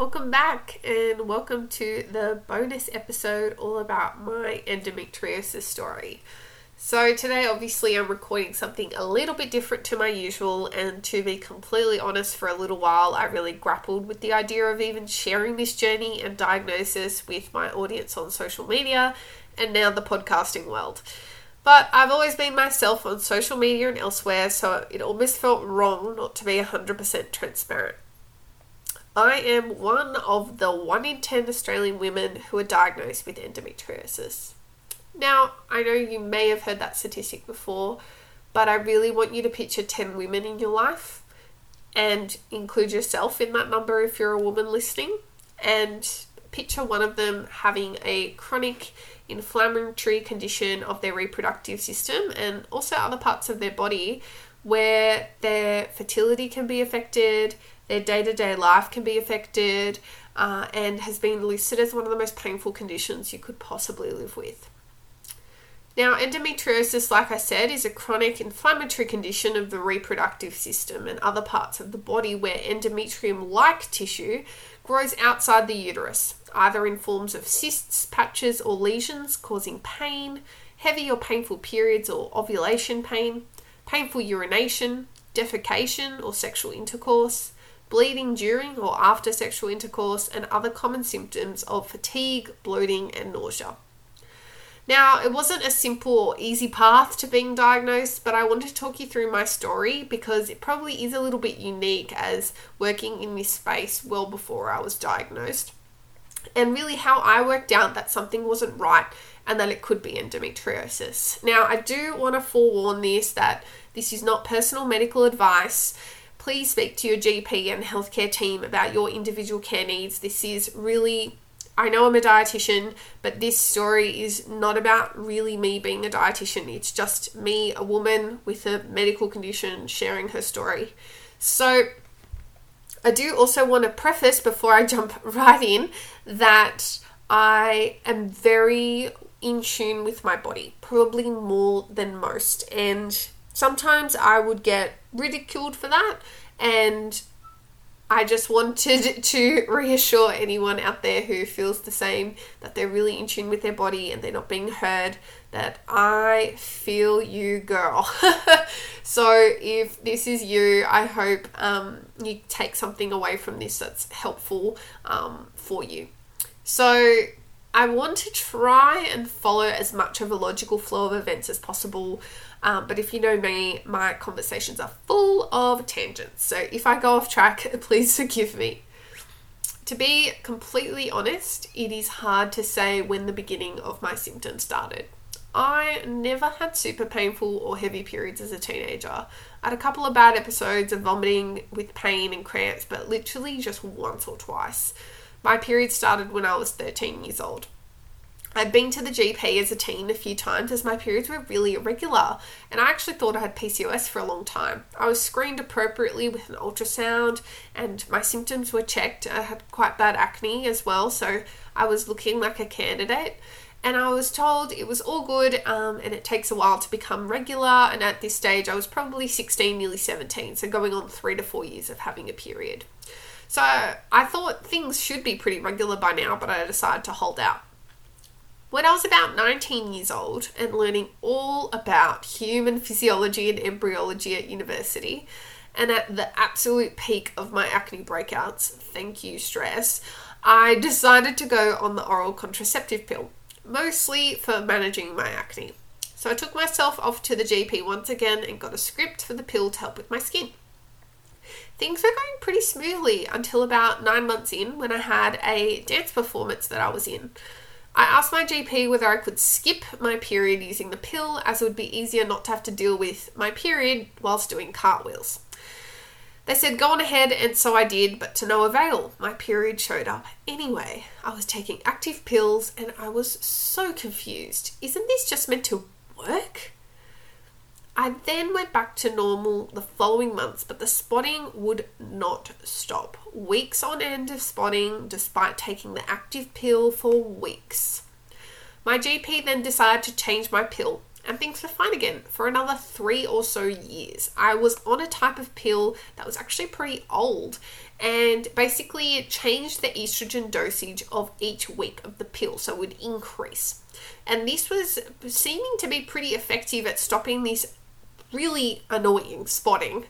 Welcome 0.00 0.30
back 0.30 0.80
and 0.82 1.28
welcome 1.28 1.68
to 1.68 2.06
the 2.10 2.40
bonus 2.46 2.88
episode 2.90 3.54
all 3.58 3.78
about 3.78 4.18
my 4.18 4.62
endometriosis 4.66 5.60
story. 5.60 6.22
So, 6.78 7.14
today, 7.14 7.44
obviously, 7.46 7.96
I'm 7.96 8.08
recording 8.08 8.54
something 8.54 8.94
a 8.96 9.04
little 9.04 9.34
bit 9.34 9.50
different 9.50 9.84
to 9.84 9.98
my 9.98 10.08
usual, 10.08 10.68
and 10.68 11.04
to 11.04 11.22
be 11.22 11.36
completely 11.36 12.00
honest, 12.00 12.34
for 12.34 12.48
a 12.48 12.54
little 12.54 12.78
while, 12.78 13.14
I 13.14 13.24
really 13.24 13.52
grappled 13.52 14.06
with 14.08 14.22
the 14.22 14.32
idea 14.32 14.64
of 14.64 14.80
even 14.80 15.06
sharing 15.06 15.56
this 15.56 15.76
journey 15.76 16.22
and 16.22 16.34
diagnosis 16.34 17.28
with 17.28 17.52
my 17.52 17.70
audience 17.70 18.16
on 18.16 18.30
social 18.30 18.66
media 18.66 19.14
and 19.58 19.70
now 19.74 19.90
the 19.90 20.00
podcasting 20.00 20.64
world. 20.64 21.02
But 21.62 21.90
I've 21.92 22.10
always 22.10 22.36
been 22.36 22.54
myself 22.54 23.04
on 23.04 23.20
social 23.20 23.58
media 23.58 23.90
and 23.90 23.98
elsewhere, 23.98 24.48
so 24.48 24.86
it 24.90 25.02
almost 25.02 25.36
felt 25.36 25.62
wrong 25.62 26.16
not 26.16 26.34
to 26.36 26.44
be 26.46 26.58
100% 26.58 27.32
transparent. 27.32 27.96
I 29.16 29.40
am 29.40 29.78
one 29.78 30.16
of 30.16 30.58
the 30.58 30.70
1 30.70 31.04
in 31.04 31.20
10 31.20 31.48
Australian 31.48 31.98
women 31.98 32.36
who 32.50 32.58
are 32.58 32.64
diagnosed 32.64 33.26
with 33.26 33.36
endometriosis. 33.36 34.52
Now, 35.14 35.52
I 35.68 35.82
know 35.82 35.92
you 35.92 36.20
may 36.20 36.48
have 36.48 36.62
heard 36.62 36.78
that 36.78 36.96
statistic 36.96 37.46
before, 37.46 37.98
but 38.52 38.68
I 38.68 38.74
really 38.74 39.10
want 39.10 39.34
you 39.34 39.42
to 39.42 39.48
picture 39.48 39.82
10 39.82 40.16
women 40.16 40.44
in 40.44 40.58
your 40.60 40.70
life 40.70 41.22
and 41.94 42.36
include 42.52 42.92
yourself 42.92 43.40
in 43.40 43.52
that 43.52 43.68
number 43.68 44.00
if 44.00 44.20
you're 44.20 44.32
a 44.32 44.38
woman 44.38 44.70
listening. 44.70 45.18
And 45.62 46.08
picture 46.52 46.84
one 46.84 47.02
of 47.02 47.16
them 47.16 47.48
having 47.50 47.98
a 48.04 48.30
chronic 48.30 48.92
inflammatory 49.28 50.20
condition 50.20 50.82
of 50.82 51.00
their 51.00 51.14
reproductive 51.14 51.80
system 51.80 52.32
and 52.36 52.66
also 52.70 52.96
other 52.96 53.16
parts 53.16 53.48
of 53.48 53.60
their 53.60 53.70
body 53.70 54.22
where 54.62 55.28
their 55.40 55.84
fertility 55.86 56.48
can 56.48 56.66
be 56.66 56.80
affected, 56.80 57.54
their 57.88 58.00
day 58.00 58.22
to 58.22 58.32
day 58.32 58.54
life 58.54 58.90
can 58.90 59.02
be 59.02 59.18
affected, 59.18 59.98
uh, 60.36 60.66
and 60.72 61.00
has 61.00 61.18
been 61.18 61.46
listed 61.46 61.78
as 61.78 61.92
one 61.92 62.04
of 62.04 62.10
the 62.10 62.16
most 62.16 62.36
painful 62.36 62.72
conditions 62.72 63.32
you 63.32 63.38
could 63.38 63.58
possibly 63.58 64.10
live 64.10 64.36
with. 64.36 64.70
Now, 65.96 66.14
endometriosis, 66.14 67.10
like 67.10 67.32
I 67.32 67.36
said, 67.36 67.70
is 67.70 67.84
a 67.84 67.90
chronic 67.90 68.40
inflammatory 68.40 69.06
condition 69.06 69.56
of 69.56 69.70
the 69.70 69.80
reproductive 69.80 70.54
system 70.54 71.08
and 71.08 71.18
other 71.18 71.42
parts 71.42 71.80
of 71.80 71.90
the 71.90 71.98
body 71.98 72.34
where 72.34 72.56
endometrium 72.56 73.50
like 73.50 73.90
tissue 73.90 74.44
grows 74.84 75.14
outside 75.20 75.66
the 75.66 75.74
uterus, 75.74 76.36
either 76.54 76.86
in 76.86 76.96
forms 76.96 77.34
of 77.34 77.46
cysts, 77.46 78.06
patches, 78.06 78.60
or 78.60 78.74
lesions 78.74 79.36
causing 79.36 79.80
pain, 79.80 80.42
heavy 80.76 81.10
or 81.10 81.16
painful 81.16 81.58
periods 81.58 82.08
or 82.08 82.30
ovulation 82.34 83.02
pain, 83.02 83.42
painful 83.90 84.20
urination, 84.20 85.08
defecation 85.34 86.22
or 86.22 86.32
sexual 86.32 86.70
intercourse, 86.70 87.52
bleeding 87.88 88.34
during 88.34 88.78
or 88.78 88.96
after 89.00 89.32
sexual 89.32 89.68
intercourse, 89.68 90.28
and 90.28 90.44
other 90.44 90.70
common 90.70 91.02
symptoms 91.02 91.64
of 91.64 91.88
fatigue, 91.88 92.52
bloating, 92.62 93.12
and 93.16 93.32
nausea. 93.32 93.74
Now, 94.86 95.20
it 95.20 95.32
wasn't 95.32 95.66
a 95.66 95.72
simple 95.72 96.16
or 96.16 96.36
easy 96.38 96.68
path 96.68 97.16
to 97.18 97.26
being 97.26 97.56
diagnosed, 97.56 98.22
but 98.24 98.34
I 98.34 98.44
want 98.44 98.62
to 98.62 98.72
talk 98.72 99.00
you 99.00 99.06
through 99.06 99.32
my 99.32 99.44
story 99.44 100.04
because 100.04 100.48
it 100.48 100.60
probably 100.60 101.02
is 101.04 101.12
a 101.12 101.20
little 101.20 101.40
bit 101.40 101.58
unique 101.58 102.12
as 102.14 102.52
working 102.78 103.20
in 103.20 103.34
this 103.34 103.50
space 103.50 104.04
well 104.04 104.26
before 104.26 104.70
I 104.70 104.80
was 104.80 104.94
diagnosed. 104.94 105.72
And 106.54 106.72
really, 106.72 106.96
how 106.96 107.20
I 107.20 107.46
worked 107.46 107.72
out 107.72 107.94
that 107.94 108.10
something 108.10 108.44
wasn't 108.44 108.78
right 108.78 109.06
and 109.46 109.58
that 109.60 109.68
it 109.68 109.82
could 109.82 110.02
be 110.02 110.12
endometriosis. 110.12 111.42
Now, 111.42 111.64
I 111.64 111.76
do 111.76 112.16
want 112.16 112.34
to 112.34 112.40
forewarn 112.40 113.02
this 113.02 113.32
that 113.32 113.64
this 113.94 114.12
is 114.12 114.22
not 114.22 114.44
personal 114.44 114.84
medical 114.84 115.24
advice 115.24 115.94
please 116.40 116.70
speak 116.70 116.96
to 116.96 117.06
your 117.06 117.18
GP 117.18 117.70
and 117.70 117.84
healthcare 117.84 118.32
team 118.32 118.64
about 118.64 118.94
your 118.94 119.10
individual 119.10 119.60
care 119.60 119.86
needs. 119.86 120.20
This 120.20 120.42
is 120.42 120.72
really 120.74 121.38
I 121.78 121.88
know 121.88 122.06
I'm 122.06 122.14
a 122.14 122.20
dietitian, 122.20 122.94
but 123.22 123.40
this 123.40 123.58
story 123.58 124.22
is 124.22 124.48
not 124.48 124.76
about 124.76 125.16
really 125.18 125.56
me 125.56 125.78
being 125.78 126.04
a 126.04 126.10
dietitian. 126.10 126.68
It's 126.68 126.92
just 126.92 127.34
me, 127.34 127.72
a 127.74 127.82
woman 127.82 128.40
with 128.44 128.66
a 128.66 128.82
medical 128.84 129.28
condition, 129.28 129.86
sharing 129.86 130.28
her 130.28 130.42
story. 130.42 130.92
So, 131.38 131.84
I 133.04 133.10
do 133.10 133.34
also 133.36 133.64
want 133.64 133.84
to 133.84 133.90
preface 133.90 134.40
before 134.40 134.74
I 134.74 134.84
jump 134.84 135.18
right 135.24 135.62
in 135.62 135.90
that 136.24 136.98
I 137.28 137.96
am 138.04 138.28
very 138.28 139.10
in 139.40 139.62
tune 139.62 140.04
with 140.04 140.22
my 140.24 140.36
body, 140.36 140.74
probably 140.80 141.30
more 141.30 141.86
than 141.90 142.16
most. 142.16 142.70
And 142.72 143.16
sometimes 143.54 144.14
I 144.16 144.38
would 144.38 144.62
get 144.62 144.92
ridiculed 145.12 145.76
for 145.76 145.88
that. 145.88 146.18
And 146.58 147.22
I 148.10 148.24
just 148.24 148.50
wanted 148.50 149.22
to 149.22 149.66
reassure 149.68 150.32
anyone 150.32 150.80
out 150.80 151.02
there 151.02 151.22
who 151.22 151.46
feels 151.46 151.80
the 151.80 151.90
same 151.90 152.34
that 152.60 152.74
they're 152.74 152.88
really 152.88 153.18
in 153.18 153.26
tune 153.26 153.48
with 153.48 153.62
their 153.62 153.72
body 153.72 154.10
and 154.12 154.20
they're 154.20 154.32
not 154.32 154.48
being 154.48 154.68
heard 154.68 155.16
that 155.50 155.80
I 155.88 156.54
feel 156.56 157.20
you, 157.20 157.58
girl. 157.58 158.08
so, 159.02 159.52
if 159.60 160.02
this 160.02 160.26
is 160.26 160.44
you, 160.44 160.84
I 160.88 161.06
hope 161.06 161.48
um, 161.60 162.06
you 162.22 162.40
take 162.48 162.76
something 162.76 163.12
away 163.12 163.36
from 163.36 163.58
this 163.58 163.78
that's 163.78 164.10
helpful 164.12 164.78
um, 165.04 165.48
for 165.54 165.82
you. 165.82 166.08
So, 166.62 167.26
I 167.72 167.88
want 167.88 168.16
to 168.18 168.30
try 168.30 169.08
and 169.12 169.28
follow 169.28 169.66
as 169.66 169.92
much 169.92 170.20
of 170.20 170.30
a 170.30 170.34
logical 170.34 170.78
flow 170.78 171.06
of 171.06 171.12
events 171.12 171.48
as 171.48 171.58
possible. 171.58 172.20
Um, 172.62 172.86
but 172.88 172.98
if 172.98 173.14
you 173.14 173.20
know 173.20 173.40
me, 173.40 173.82
my 173.84 174.14
conversations 174.14 174.80
are 174.80 174.90
full 175.06 175.48
of 175.52 175.86
tangents. 175.86 176.44
So 176.44 176.66
if 176.72 176.86
I 176.86 176.98
go 176.98 177.14
off 177.14 177.30
track, 177.30 177.60
please 177.80 178.16
forgive 178.16 178.56
me. 178.56 178.82
To 179.86 179.94
be 179.94 180.32
completely 180.42 181.10
honest, 181.10 181.68
it 181.74 181.92
is 181.92 182.08
hard 182.08 182.52
to 182.52 182.62
say 182.62 183.02
when 183.02 183.26
the 183.26 183.32
beginning 183.32 183.80
of 183.80 184.02
my 184.02 184.14
symptoms 184.14 184.64
started. 184.64 185.06
I 185.54 186.02
never 186.06 186.46
had 186.46 186.76
super 186.76 187.04
painful 187.04 187.58
or 187.58 187.76
heavy 187.76 188.02
periods 188.02 188.40
as 188.40 188.52
a 188.52 188.58
teenager. 188.58 189.26
I 189.62 189.68
had 189.68 189.72
a 189.72 189.76
couple 189.76 190.06
of 190.06 190.14
bad 190.14 190.36
episodes 190.36 190.92
of 190.92 191.00
vomiting 191.00 191.64
with 191.72 191.94
pain 191.94 192.32
and 192.32 192.44
cramps, 192.44 192.84
but 192.84 193.08
literally 193.08 193.58
just 193.58 193.82
once 193.82 194.28
or 194.28 194.36
twice. 194.36 194.94
My 195.42 195.56
period 195.56 195.90
started 195.90 196.32
when 196.32 196.46
I 196.46 196.56
was 196.56 196.70
13 196.70 197.24
years 197.24 197.40
old. 197.40 197.66
I'd 198.54 198.72
been 198.72 198.90
to 198.90 199.02
the 199.02 199.10
GP 199.10 199.60
as 199.60 199.70
a 199.70 199.76
teen 199.76 200.10
a 200.10 200.14
few 200.14 200.34
times 200.34 200.72
as 200.72 200.84
my 200.84 200.96
periods 200.96 201.28
were 201.28 201.46
really 201.48 201.74
irregular, 201.74 202.38
and 202.70 202.80
I 202.80 202.90
actually 202.90 203.14
thought 203.14 203.36
I 203.36 203.40
had 203.40 203.54
PCOS 203.54 204.08
for 204.08 204.18
a 204.18 204.24
long 204.24 204.44
time. 204.44 204.84
I 204.98 205.06
was 205.06 205.22
screened 205.22 205.60
appropriately 205.60 206.28
with 206.28 206.48
an 206.48 206.56
ultrasound, 206.56 207.42
and 207.76 208.04
my 208.10 208.22
symptoms 208.22 208.72
were 208.72 208.82
checked. 208.82 209.28
I 209.28 209.42
had 209.42 209.62
quite 209.70 209.96
bad 209.96 210.16
acne 210.16 210.66
as 210.66 210.84
well, 210.84 211.10
so 211.10 211.42
I 211.76 211.86
was 211.86 212.08
looking 212.08 212.40
like 212.40 212.58
a 212.58 212.66
candidate. 212.66 213.38
And 213.82 213.96
I 213.96 214.10
was 214.10 214.30
told 214.30 214.72
it 214.72 214.86
was 214.86 215.00
all 215.00 215.22
good, 215.22 215.62
um, 215.64 216.00
and 216.04 216.12
it 216.12 216.22
takes 216.22 216.50
a 216.50 216.54
while 216.54 216.78
to 216.78 216.90
become 216.90 217.28
regular. 217.28 217.66
And 217.66 218.02
at 218.02 218.20
this 218.20 218.34
stage, 218.34 218.68
I 218.68 218.74
was 218.74 218.86
probably 218.86 219.26
16, 219.26 219.78
nearly 219.78 219.96
17, 219.96 220.56
so 220.56 220.68
going 220.68 220.92
on 220.92 221.08
three 221.08 221.34
to 221.34 221.42
four 221.42 221.64
years 221.64 221.88
of 221.88 222.00
having 222.00 222.28
a 222.28 222.34
period. 222.34 222.84
So 223.48 223.62
I 223.62 224.24
thought 224.26 224.66
things 224.66 225.00
should 225.00 225.24
be 225.24 225.34
pretty 225.34 225.60
regular 225.60 225.96
by 225.96 226.12
now, 226.12 226.36
but 226.36 226.50
I 226.50 226.66
decided 226.66 227.04
to 227.04 227.12
hold 227.12 227.40
out. 227.40 227.62
When 228.70 228.86
I 228.86 228.92
was 228.92 229.04
about 229.04 229.34
19 229.34 229.92
years 229.92 230.12
old 230.12 230.50
and 230.56 230.72
learning 230.72 231.08
all 231.20 231.68
about 231.72 232.24
human 232.24 232.78
physiology 232.78 233.50
and 233.50 233.58
embryology 233.58 234.36
at 234.36 234.48
university, 234.48 235.26
and 235.74 235.90
at 235.90 236.14
the 236.14 236.38
absolute 236.38 236.96
peak 236.96 237.32
of 237.36 237.52
my 237.52 237.66
acne 237.66 238.04
breakouts, 238.04 238.68
thank 238.68 239.24
you, 239.24 239.40
stress, 239.40 240.00
I 240.44 240.74
decided 240.80 241.36
to 241.38 241.46
go 241.46 241.76
on 241.80 241.96
the 241.96 242.06
oral 242.06 242.32
contraceptive 242.32 243.08
pill, 243.08 243.30
mostly 243.64 244.34
for 244.34 244.60
managing 244.60 245.14
my 245.14 245.28
acne. 245.28 245.72
So 246.14 246.30
I 246.30 246.34
took 246.34 246.54
myself 246.54 246.98
off 246.98 247.22
to 247.22 247.36
the 247.36 247.44
GP 247.44 247.84
once 247.84 248.10
again 248.10 248.44
and 248.44 248.58
got 248.58 248.74
a 248.74 248.78
script 248.78 249.24
for 249.24 249.34
the 249.34 249.42
pill 249.42 249.70
to 249.70 249.78
help 249.78 249.96
with 249.96 250.10
my 250.10 250.18
skin. 250.18 250.50
Things 251.78 252.02
were 252.02 252.10
going 252.10 252.40
pretty 252.40 252.60
smoothly 252.60 253.26
until 253.26 253.62
about 253.62 254.04
nine 254.04 254.26
months 254.26 254.52
in 254.52 254.76
when 254.76 254.92
I 254.92 254.98
had 254.98 255.40
a 255.42 255.80
dance 255.82 256.12
performance 256.12 256.68
that 256.68 256.80
I 256.80 256.90
was 256.90 257.08
in. 257.08 257.30
I 257.96 258.04
asked 258.04 258.32
my 258.32 258.44
GP 258.44 258.88
whether 258.88 259.06
I 259.06 259.16
could 259.16 259.38
skip 259.38 259.84
my 259.98 260.16
period 260.16 260.62
using 260.62 260.90
the 260.90 260.96
pill 260.96 261.40
as 261.44 261.60
it 261.60 261.64
would 261.64 261.76
be 261.76 261.96
easier 261.98 262.24
not 262.24 262.44
to 262.44 262.50
have 262.50 262.62
to 262.64 262.70
deal 262.70 262.96
with 262.96 263.34
my 263.34 263.50
period 263.50 264.08
whilst 264.20 264.50
doing 264.50 264.72
cartwheels. 264.72 265.40
They 266.50 266.56
said 266.56 266.78
go 266.78 266.90
on 266.90 267.00
ahead, 267.00 267.30
and 267.30 267.56
so 267.56 267.76
I 267.76 267.84
did, 267.84 268.18
but 268.18 268.34
to 268.34 268.44
no 268.44 268.64
avail. 268.64 269.12
My 269.20 269.34
period 269.34 269.80
showed 269.80 270.08
up 270.08 270.26
anyway. 270.48 271.04
I 271.22 271.32
was 271.32 271.44
taking 271.44 271.80
active 271.84 272.24
pills 272.24 272.72
and 272.76 272.92
I 272.98 273.08
was 273.08 273.34
so 273.34 273.92
confused. 273.92 274.72
Isn't 274.82 275.06
this 275.06 275.30
just 275.30 275.48
meant 275.48 275.62
to 275.66 275.88
work? 276.18 276.72
I 277.96 278.16
then 278.26 278.52
went 278.52 278.72
back 278.72 278.96
to 278.96 279.14
normal 279.14 279.66
the 279.66 279.80
following 279.80 280.34
months, 280.34 280.64
but 280.64 280.80
the 280.80 280.88
spotting 280.88 281.52
would 281.54 281.86
not 282.00 282.50
stop. 282.64 283.16
Weeks 283.32 283.84
on 283.84 284.02
end 284.02 284.32
of 284.32 284.42
spotting, 284.42 285.06
despite 285.06 285.56
taking 285.56 285.94
the 285.94 286.10
active 286.10 286.52
pill 286.54 286.90
for 286.90 287.22
weeks. 287.22 288.02
My 288.84 288.98
GP 288.98 289.44
then 289.44 289.62
decided 289.62 290.02
to 290.02 290.16
change 290.16 290.50
my 290.50 290.64
pill, 290.64 291.02
and 291.26 291.38
things 291.38 291.62
were 291.62 291.68
fine 291.68 291.94
again 291.94 292.22
for 292.28 292.46
another 292.48 292.74
three 292.74 293.26
or 293.26 293.44
so 293.44 293.64
years. 293.64 294.30
I 294.36 294.54
was 294.54 294.80
on 294.86 295.00
a 295.00 295.06
type 295.06 295.38
of 295.38 295.54
pill 295.54 295.96
that 296.16 296.26
was 296.26 296.36
actually 296.36 296.68
pretty 296.68 297.04
old, 297.10 297.58
and 297.98 298.48
basically 298.54 299.16
it 299.16 299.28
changed 299.28 299.82
the 299.82 299.88
estrogen 299.88 300.50
dosage 300.50 301.04
of 301.12 301.30
each 301.40 301.68
week 301.68 302.00
of 302.04 302.18
the 302.18 302.24
pill, 302.24 302.58
so 302.58 302.72
it 302.72 302.78
would 302.78 302.94
increase. 303.00 303.82
And 304.26 304.46
this 304.48 304.70
was 304.70 304.98
seeming 305.26 305.76
to 305.78 305.88
be 305.88 306.00
pretty 306.00 306.28
effective 306.28 306.86
at 306.86 306.98
stopping 306.98 307.42
this 307.42 307.74
really 308.32 308.82
annoying 308.90 309.46
spotting 309.46 310.06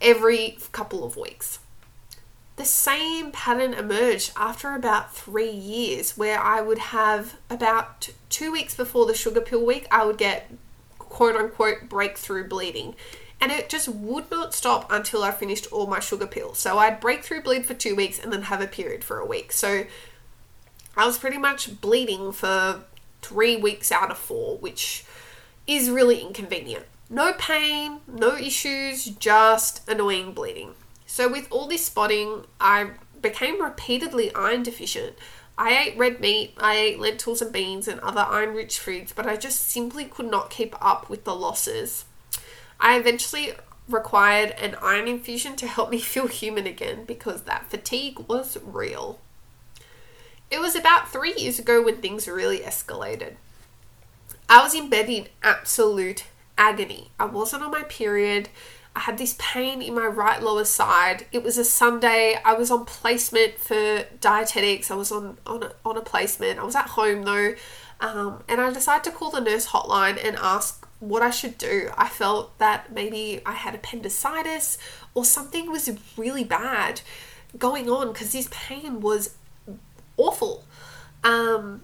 every 0.00 0.58
couple 0.72 1.04
of 1.04 1.16
weeks. 1.16 1.58
The 2.56 2.64
same 2.64 3.32
pattern 3.32 3.74
emerged 3.74 4.32
after 4.34 4.74
about 4.74 5.14
three 5.14 5.50
years, 5.50 6.16
where 6.16 6.40
I 6.40 6.62
would 6.62 6.78
have 6.78 7.36
about 7.50 8.08
two 8.30 8.50
weeks 8.50 8.74
before 8.74 9.04
the 9.04 9.14
sugar 9.14 9.42
pill 9.42 9.64
week, 9.64 9.86
I 9.90 10.04
would 10.04 10.16
get 10.16 10.50
quote 10.98 11.36
unquote 11.36 11.88
breakthrough 11.88 12.48
bleeding. 12.48 12.94
And 13.40 13.52
it 13.52 13.68
just 13.68 13.88
would 13.88 14.30
not 14.30 14.54
stop 14.54 14.90
until 14.90 15.22
I 15.22 15.30
finished 15.30 15.70
all 15.70 15.86
my 15.86 16.00
sugar 16.00 16.26
pills. 16.26 16.58
So 16.58 16.78
I'd 16.78 17.00
break 17.00 17.22
through 17.22 17.42
bleed 17.42 17.66
for 17.66 17.74
two 17.74 17.94
weeks 17.94 18.18
and 18.18 18.32
then 18.32 18.42
have 18.42 18.62
a 18.62 18.66
period 18.66 19.04
for 19.04 19.18
a 19.18 19.26
week. 19.26 19.52
So 19.52 19.84
I 20.96 21.04
was 21.04 21.18
pretty 21.18 21.36
much 21.36 21.82
bleeding 21.82 22.32
for 22.32 22.84
three 23.20 23.56
weeks 23.56 23.92
out 23.92 24.10
of 24.10 24.16
four, 24.16 24.56
which 24.56 25.04
is 25.66 25.90
really 25.90 26.20
inconvenient. 26.20 26.86
No 27.10 27.34
pain, 27.34 28.00
no 28.06 28.34
issues, 28.36 29.04
just 29.04 29.86
annoying 29.88 30.32
bleeding. 30.32 30.74
So, 31.06 31.28
with 31.28 31.46
all 31.50 31.68
this 31.68 31.86
spotting, 31.86 32.44
I 32.60 32.90
became 33.22 33.62
repeatedly 33.62 34.34
iron 34.34 34.62
deficient. 34.62 35.14
I 35.58 35.76
ate 35.76 35.96
red 35.96 36.20
meat, 36.20 36.54
I 36.58 36.76
ate 36.76 37.00
lentils 37.00 37.40
and 37.40 37.52
beans 37.52 37.88
and 37.88 37.98
other 38.00 38.20
iron 38.20 38.54
rich 38.54 38.78
foods, 38.78 39.12
but 39.12 39.26
I 39.26 39.36
just 39.36 39.68
simply 39.68 40.04
could 40.04 40.30
not 40.30 40.50
keep 40.50 40.74
up 40.84 41.08
with 41.08 41.24
the 41.24 41.34
losses. 41.34 42.04
I 42.78 42.98
eventually 42.98 43.52
required 43.88 44.50
an 44.58 44.76
iron 44.82 45.08
infusion 45.08 45.56
to 45.56 45.66
help 45.66 45.90
me 45.90 46.00
feel 46.00 46.26
human 46.26 46.66
again 46.66 47.04
because 47.04 47.42
that 47.42 47.70
fatigue 47.70 48.18
was 48.28 48.58
real. 48.62 49.18
It 50.50 50.60
was 50.60 50.76
about 50.76 51.10
three 51.10 51.34
years 51.36 51.58
ago 51.58 51.82
when 51.82 51.96
things 51.96 52.28
really 52.28 52.58
escalated. 52.58 53.34
I 54.48 54.62
was 54.62 54.74
in 54.74 54.88
bed 54.88 55.08
in 55.08 55.26
absolute 55.42 56.24
agony. 56.56 57.10
I 57.18 57.24
wasn't 57.24 57.64
on 57.64 57.72
my 57.72 57.82
period. 57.84 58.48
I 58.96 59.00
had 59.00 59.18
this 59.18 59.36
pain 59.38 59.82
in 59.82 59.94
my 59.94 60.06
right 60.06 60.42
lower 60.42 60.64
side. 60.64 61.26
It 61.30 61.42
was 61.42 61.58
a 61.58 61.64
Sunday. 61.64 62.38
I 62.42 62.54
was 62.54 62.70
on 62.70 62.86
placement 62.86 63.58
for 63.58 64.06
dietetics. 64.22 64.90
I 64.90 64.94
was 64.94 65.12
on 65.12 65.36
on 65.46 65.64
a, 65.64 65.72
on 65.84 65.98
a 65.98 66.00
placement. 66.00 66.58
I 66.58 66.64
was 66.64 66.74
at 66.74 66.86
home 66.86 67.24
though, 67.24 67.54
um, 68.00 68.42
and 68.48 68.58
I 68.58 68.72
decided 68.72 69.04
to 69.04 69.10
call 69.10 69.30
the 69.30 69.42
nurse 69.42 69.66
hotline 69.68 70.18
and 70.24 70.36
ask 70.36 70.88
what 70.98 71.20
I 71.20 71.28
should 71.28 71.58
do. 71.58 71.90
I 71.98 72.08
felt 72.08 72.56
that 72.56 72.90
maybe 72.90 73.42
I 73.44 73.52
had 73.52 73.74
appendicitis 73.74 74.78
or 75.12 75.26
something 75.26 75.70
was 75.70 75.90
really 76.16 76.44
bad 76.44 77.02
going 77.58 77.90
on 77.90 78.14
because 78.14 78.32
this 78.32 78.48
pain 78.50 79.02
was 79.02 79.36
awful. 80.16 80.64
Um, 81.22 81.82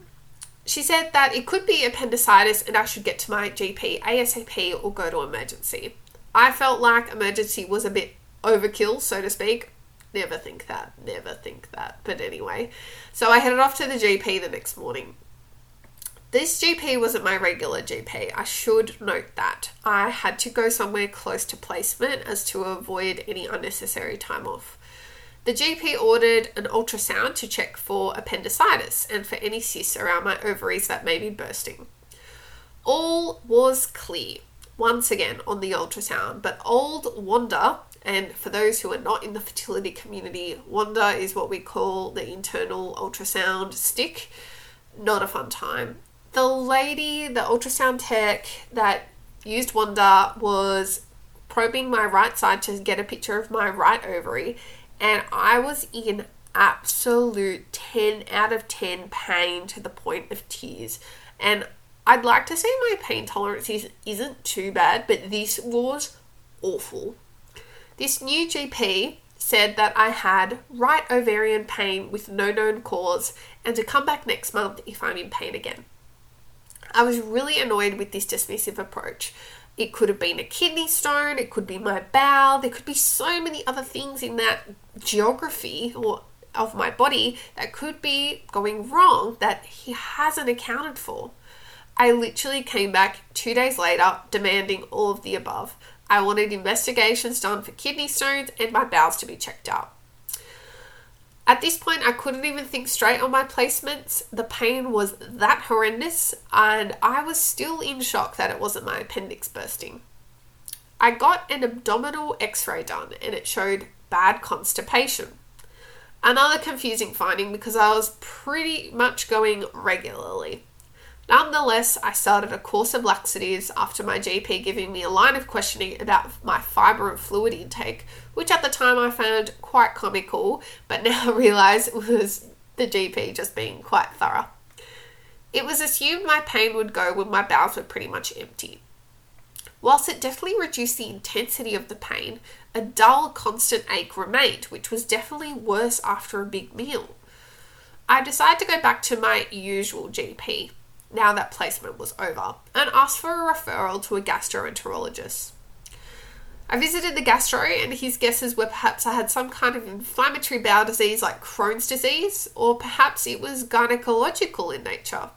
she 0.64 0.82
said 0.82 1.10
that 1.12 1.34
it 1.34 1.46
could 1.46 1.66
be 1.66 1.84
appendicitis 1.84 2.62
and 2.62 2.74
I 2.74 2.86
should 2.86 3.04
get 3.04 3.18
to 3.20 3.30
my 3.30 3.50
GP 3.50 4.00
ASAP 4.00 4.82
or 4.82 4.90
go 4.94 5.10
to 5.10 5.20
emergency. 5.20 5.96
I 6.34 6.50
felt 6.50 6.80
like 6.80 7.12
emergency 7.12 7.64
was 7.64 7.84
a 7.84 7.90
bit 7.90 8.14
overkill, 8.42 9.00
so 9.00 9.20
to 9.20 9.30
speak. 9.30 9.70
Never 10.14 10.36
think 10.36 10.66
that, 10.66 10.92
never 11.04 11.34
think 11.34 11.70
that. 11.72 12.00
But 12.04 12.20
anyway, 12.20 12.70
so 13.12 13.30
I 13.30 13.38
headed 13.38 13.58
off 13.58 13.76
to 13.78 13.86
the 13.86 13.94
GP 13.94 14.40
the 14.40 14.48
next 14.48 14.76
morning. 14.76 15.16
This 16.32 16.62
GP 16.62 16.98
wasn't 16.98 17.24
my 17.24 17.36
regular 17.36 17.82
GP. 17.82 18.32
I 18.34 18.44
should 18.44 18.98
note 19.00 19.36
that. 19.36 19.72
I 19.84 20.08
had 20.08 20.38
to 20.40 20.50
go 20.50 20.70
somewhere 20.70 21.08
close 21.08 21.44
to 21.44 21.56
placement 21.56 22.22
as 22.22 22.44
to 22.46 22.62
avoid 22.62 23.22
any 23.28 23.46
unnecessary 23.46 24.16
time 24.16 24.46
off. 24.46 24.78
The 25.44 25.52
GP 25.52 26.00
ordered 26.00 26.50
an 26.56 26.64
ultrasound 26.64 27.34
to 27.36 27.48
check 27.48 27.76
for 27.76 28.14
appendicitis 28.16 29.06
and 29.10 29.26
for 29.26 29.34
any 29.36 29.60
cysts 29.60 29.96
around 29.96 30.24
my 30.24 30.40
ovaries 30.40 30.88
that 30.88 31.04
may 31.04 31.18
be 31.18 31.30
bursting. 31.30 31.86
All 32.84 33.42
was 33.46 33.86
clear 33.86 34.38
once 34.76 35.10
again 35.10 35.40
on 35.46 35.60
the 35.60 35.72
ultrasound, 35.72 36.42
but 36.42 36.60
old 36.64 37.06
Wanda, 37.16 37.80
and 38.02 38.32
for 38.32 38.50
those 38.50 38.80
who 38.80 38.92
are 38.92 38.98
not 38.98 39.22
in 39.22 39.32
the 39.32 39.40
fertility 39.40 39.90
community, 39.90 40.60
Wanda 40.66 41.08
is 41.10 41.34
what 41.34 41.50
we 41.50 41.58
call 41.58 42.10
the 42.10 42.30
internal 42.30 42.94
ultrasound 42.94 43.74
stick. 43.74 44.30
Not 44.98 45.22
a 45.22 45.28
fun 45.28 45.50
time. 45.50 45.98
The 46.32 46.46
lady, 46.46 47.28
the 47.28 47.40
ultrasound 47.40 47.98
tech 48.00 48.46
that 48.72 49.02
used 49.44 49.74
Wanda 49.74 50.34
was 50.40 51.06
probing 51.48 51.90
my 51.90 52.04
right 52.04 52.36
side 52.36 52.62
to 52.62 52.78
get 52.78 52.98
a 52.98 53.04
picture 53.04 53.38
of 53.38 53.50
my 53.50 53.68
right 53.68 54.04
ovary 54.06 54.56
and 55.02 55.24
I 55.32 55.58
was 55.58 55.88
in 55.92 56.26
absolute 56.54 57.72
10 57.72 58.24
out 58.30 58.52
of 58.52 58.68
10 58.68 59.08
pain 59.10 59.66
to 59.66 59.80
the 59.80 59.88
point 59.88 60.30
of 60.30 60.48
tears. 60.48 61.00
And 61.40 61.66
I'd 62.06 62.24
like 62.24 62.46
to 62.46 62.56
say 62.56 62.68
my 62.80 62.96
pain 63.00 63.26
tolerance 63.26 63.70
is, 63.70 63.88
isn't 64.04 64.44
too 64.44 64.72
bad, 64.72 65.06
but 65.06 65.30
this 65.30 65.60
was 65.60 66.16
awful. 66.60 67.14
This 67.96 68.20
new 68.20 68.48
GP 68.48 69.18
said 69.36 69.76
that 69.76 69.92
I 69.96 70.10
had 70.10 70.58
right 70.70 71.08
ovarian 71.10 71.64
pain 71.64 72.10
with 72.10 72.28
no 72.28 72.50
known 72.52 72.82
cause 72.82 73.34
and 73.64 73.76
to 73.76 73.84
come 73.84 74.06
back 74.06 74.26
next 74.26 74.54
month 74.54 74.80
if 74.86 75.02
I'm 75.02 75.16
in 75.16 75.30
pain 75.30 75.54
again. 75.54 75.84
I 76.92 77.02
was 77.02 77.20
really 77.20 77.60
annoyed 77.60 77.94
with 77.94 78.12
this 78.12 78.26
dismissive 78.26 78.78
approach. 78.78 79.32
It 79.76 79.92
could 79.92 80.08
have 80.08 80.18
been 80.18 80.38
a 80.38 80.44
kidney 80.44 80.86
stone, 80.86 81.38
it 81.38 81.50
could 81.50 81.66
be 81.66 81.78
my 81.78 82.00
bowel, 82.12 82.58
there 82.58 82.70
could 82.70 82.84
be 82.84 82.94
so 82.94 83.40
many 83.40 83.66
other 83.66 83.82
things 83.82 84.22
in 84.22 84.36
that 84.36 84.60
geography 84.98 85.92
or 85.96 86.22
of 86.54 86.74
my 86.74 86.90
body 86.90 87.38
that 87.56 87.72
could 87.72 88.02
be 88.02 88.42
going 88.52 88.90
wrong 88.90 89.36
that 89.40 89.64
he 89.64 89.92
hasn't 89.92 90.48
accounted 90.48 90.98
for. 90.98 91.30
I 91.96 92.12
literally 92.12 92.62
came 92.62 92.92
back 92.92 93.20
two 93.34 93.54
days 93.54 93.78
later 93.78 94.18
demanding 94.30 94.82
all 94.84 95.10
of 95.10 95.22
the 95.22 95.34
above. 95.34 95.76
I 96.08 96.20
wanted 96.20 96.52
investigations 96.52 97.40
done 97.40 97.62
for 97.62 97.72
kidney 97.72 98.08
stones 98.08 98.50
and 98.58 98.72
my 98.72 98.84
bowels 98.84 99.16
to 99.18 99.26
be 99.26 99.36
checked 99.36 99.68
out. 99.68 99.94
At 101.46 101.60
this 101.60 101.76
point, 101.76 102.06
I 102.06 102.12
couldn't 102.12 102.44
even 102.44 102.64
think 102.64 102.86
straight 102.86 103.20
on 103.20 103.30
my 103.30 103.44
placements. 103.44 104.24
The 104.32 104.44
pain 104.44 104.92
was 104.92 105.16
that 105.18 105.64
horrendous, 105.68 106.34
and 106.52 106.96
I 107.02 107.24
was 107.24 107.40
still 107.40 107.80
in 107.80 108.00
shock 108.00 108.36
that 108.36 108.50
it 108.50 108.60
wasn't 108.60 108.86
my 108.86 109.00
appendix 109.00 109.48
bursting. 109.48 110.02
I 111.00 111.10
got 111.10 111.50
an 111.50 111.64
abdominal 111.64 112.36
x 112.38 112.68
ray 112.68 112.84
done, 112.84 113.14
and 113.20 113.34
it 113.34 113.46
showed 113.46 113.88
bad 114.08 114.40
constipation. 114.40 115.32
Another 116.22 116.58
confusing 116.58 117.12
finding 117.12 117.50
because 117.50 117.74
I 117.74 117.88
was 117.88 118.16
pretty 118.20 118.92
much 118.92 119.28
going 119.28 119.64
regularly. 119.74 120.62
Nonetheless, 121.28 121.96
I 122.02 122.12
started 122.12 122.52
a 122.52 122.58
course 122.58 122.94
of 122.94 123.04
laxatives 123.04 123.70
after 123.76 124.02
my 124.02 124.18
GP 124.18 124.64
giving 124.64 124.92
me 124.92 125.02
a 125.02 125.08
line 125.08 125.36
of 125.36 125.46
questioning 125.46 126.00
about 126.00 126.30
my 126.44 126.60
fibre 126.60 127.10
and 127.10 127.20
fluid 127.20 127.54
intake, 127.54 128.06
which 128.34 128.50
at 128.50 128.62
the 128.62 128.68
time 128.68 128.98
I 128.98 129.10
found 129.10 129.54
quite 129.62 129.94
comical, 129.94 130.62
but 130.88 131.02
now 131.04 131.32
realise 131.32 131.90
was 131.92 132.46
the 132.76 132.86
GP 132.86 133.34
just 133.34 133.54
being 133.54 133.82
quite 133.82 134.10
thorough. 134.14 134.46
It 135.52 135.64
was 135.64 135.80
assumed 135.80 136.24
my 136.24 136.40
pain 136.40 136.74
would 136.74 136.92
go 136.92 137.12
when 137.12 137.30
my 137.30 137.42
bowels 137.42 137.76
were 137.76 137.82
pretty 137.82 138.08
much 138.08 138.32
empty. 138.36 138.80
Whilst 139.80 140.08
it 140.08 140.20
definitely 140.20 140.58
reduced 140.58 140.96
the 140.96 141.10
intensity 141.10 141.74
of 141.74 141.88
the 141.88 141.96
pain, 141.96 142.40
a 142.74 142.80
dull, 142.80 143.28
constant 143.30 143.84
ache 143.90 144.16
remained, 144.16 144.66
which 144.66 144.90
was 144.90 145.04
definitely 145.04 145.52
worse 145.52 146.00
after 146.04 146.40
a 146.40 146.46
big 146.46 146.74
meal. 146.74 147.16
I 148.08 148.22
decided 148.22 148.60
to 148.60 148.66
go 148.66 148.80
back 148.80 149.02
to 149.02 149.16
my 149.16 149.46
usual 149.50 150.08
GP, 150.08 150.70
now 151.12 151.32
that 151.32 151.50
placement 151.50 151.98
was 151.98 152.14
over, 152.18 152.56
and 152.74 152.90
asked 152.94 153.18
for 153.18 153.30
a 153.30 153.54
referral 153.54 154.02
to 154.04 154.16
a 154.16 154.22
gastroenterologist. 154.22 155.52
I 156.68 156.78
visited 156.78 157.14
the 157.14 157.20
gastro, 157.20 157.64
and 157.64 157.92
his 157.92 158.16
guesses 158.16 158.56
were 158.56 158.66
perhaps 158.66 159.06
I 159.06 159.12
had 159.12 159.30
some 159.30 159.50
kind 159.50 159.76
of 159.76 159.86
inflammatory 159.86 160.60
bowel 160.60 160.86
disease 160.86 161.20
like 161.20 161.42
Crohn's 161.42 161.86
disease, 161.86 162.48
or 162.54 162.76
perhaps 162.76 163.26
it 163.26 163.40
was 163.40 163.64
gynecological 163.64 164.74
in 164.74 164.82
nature. 164.82 165.30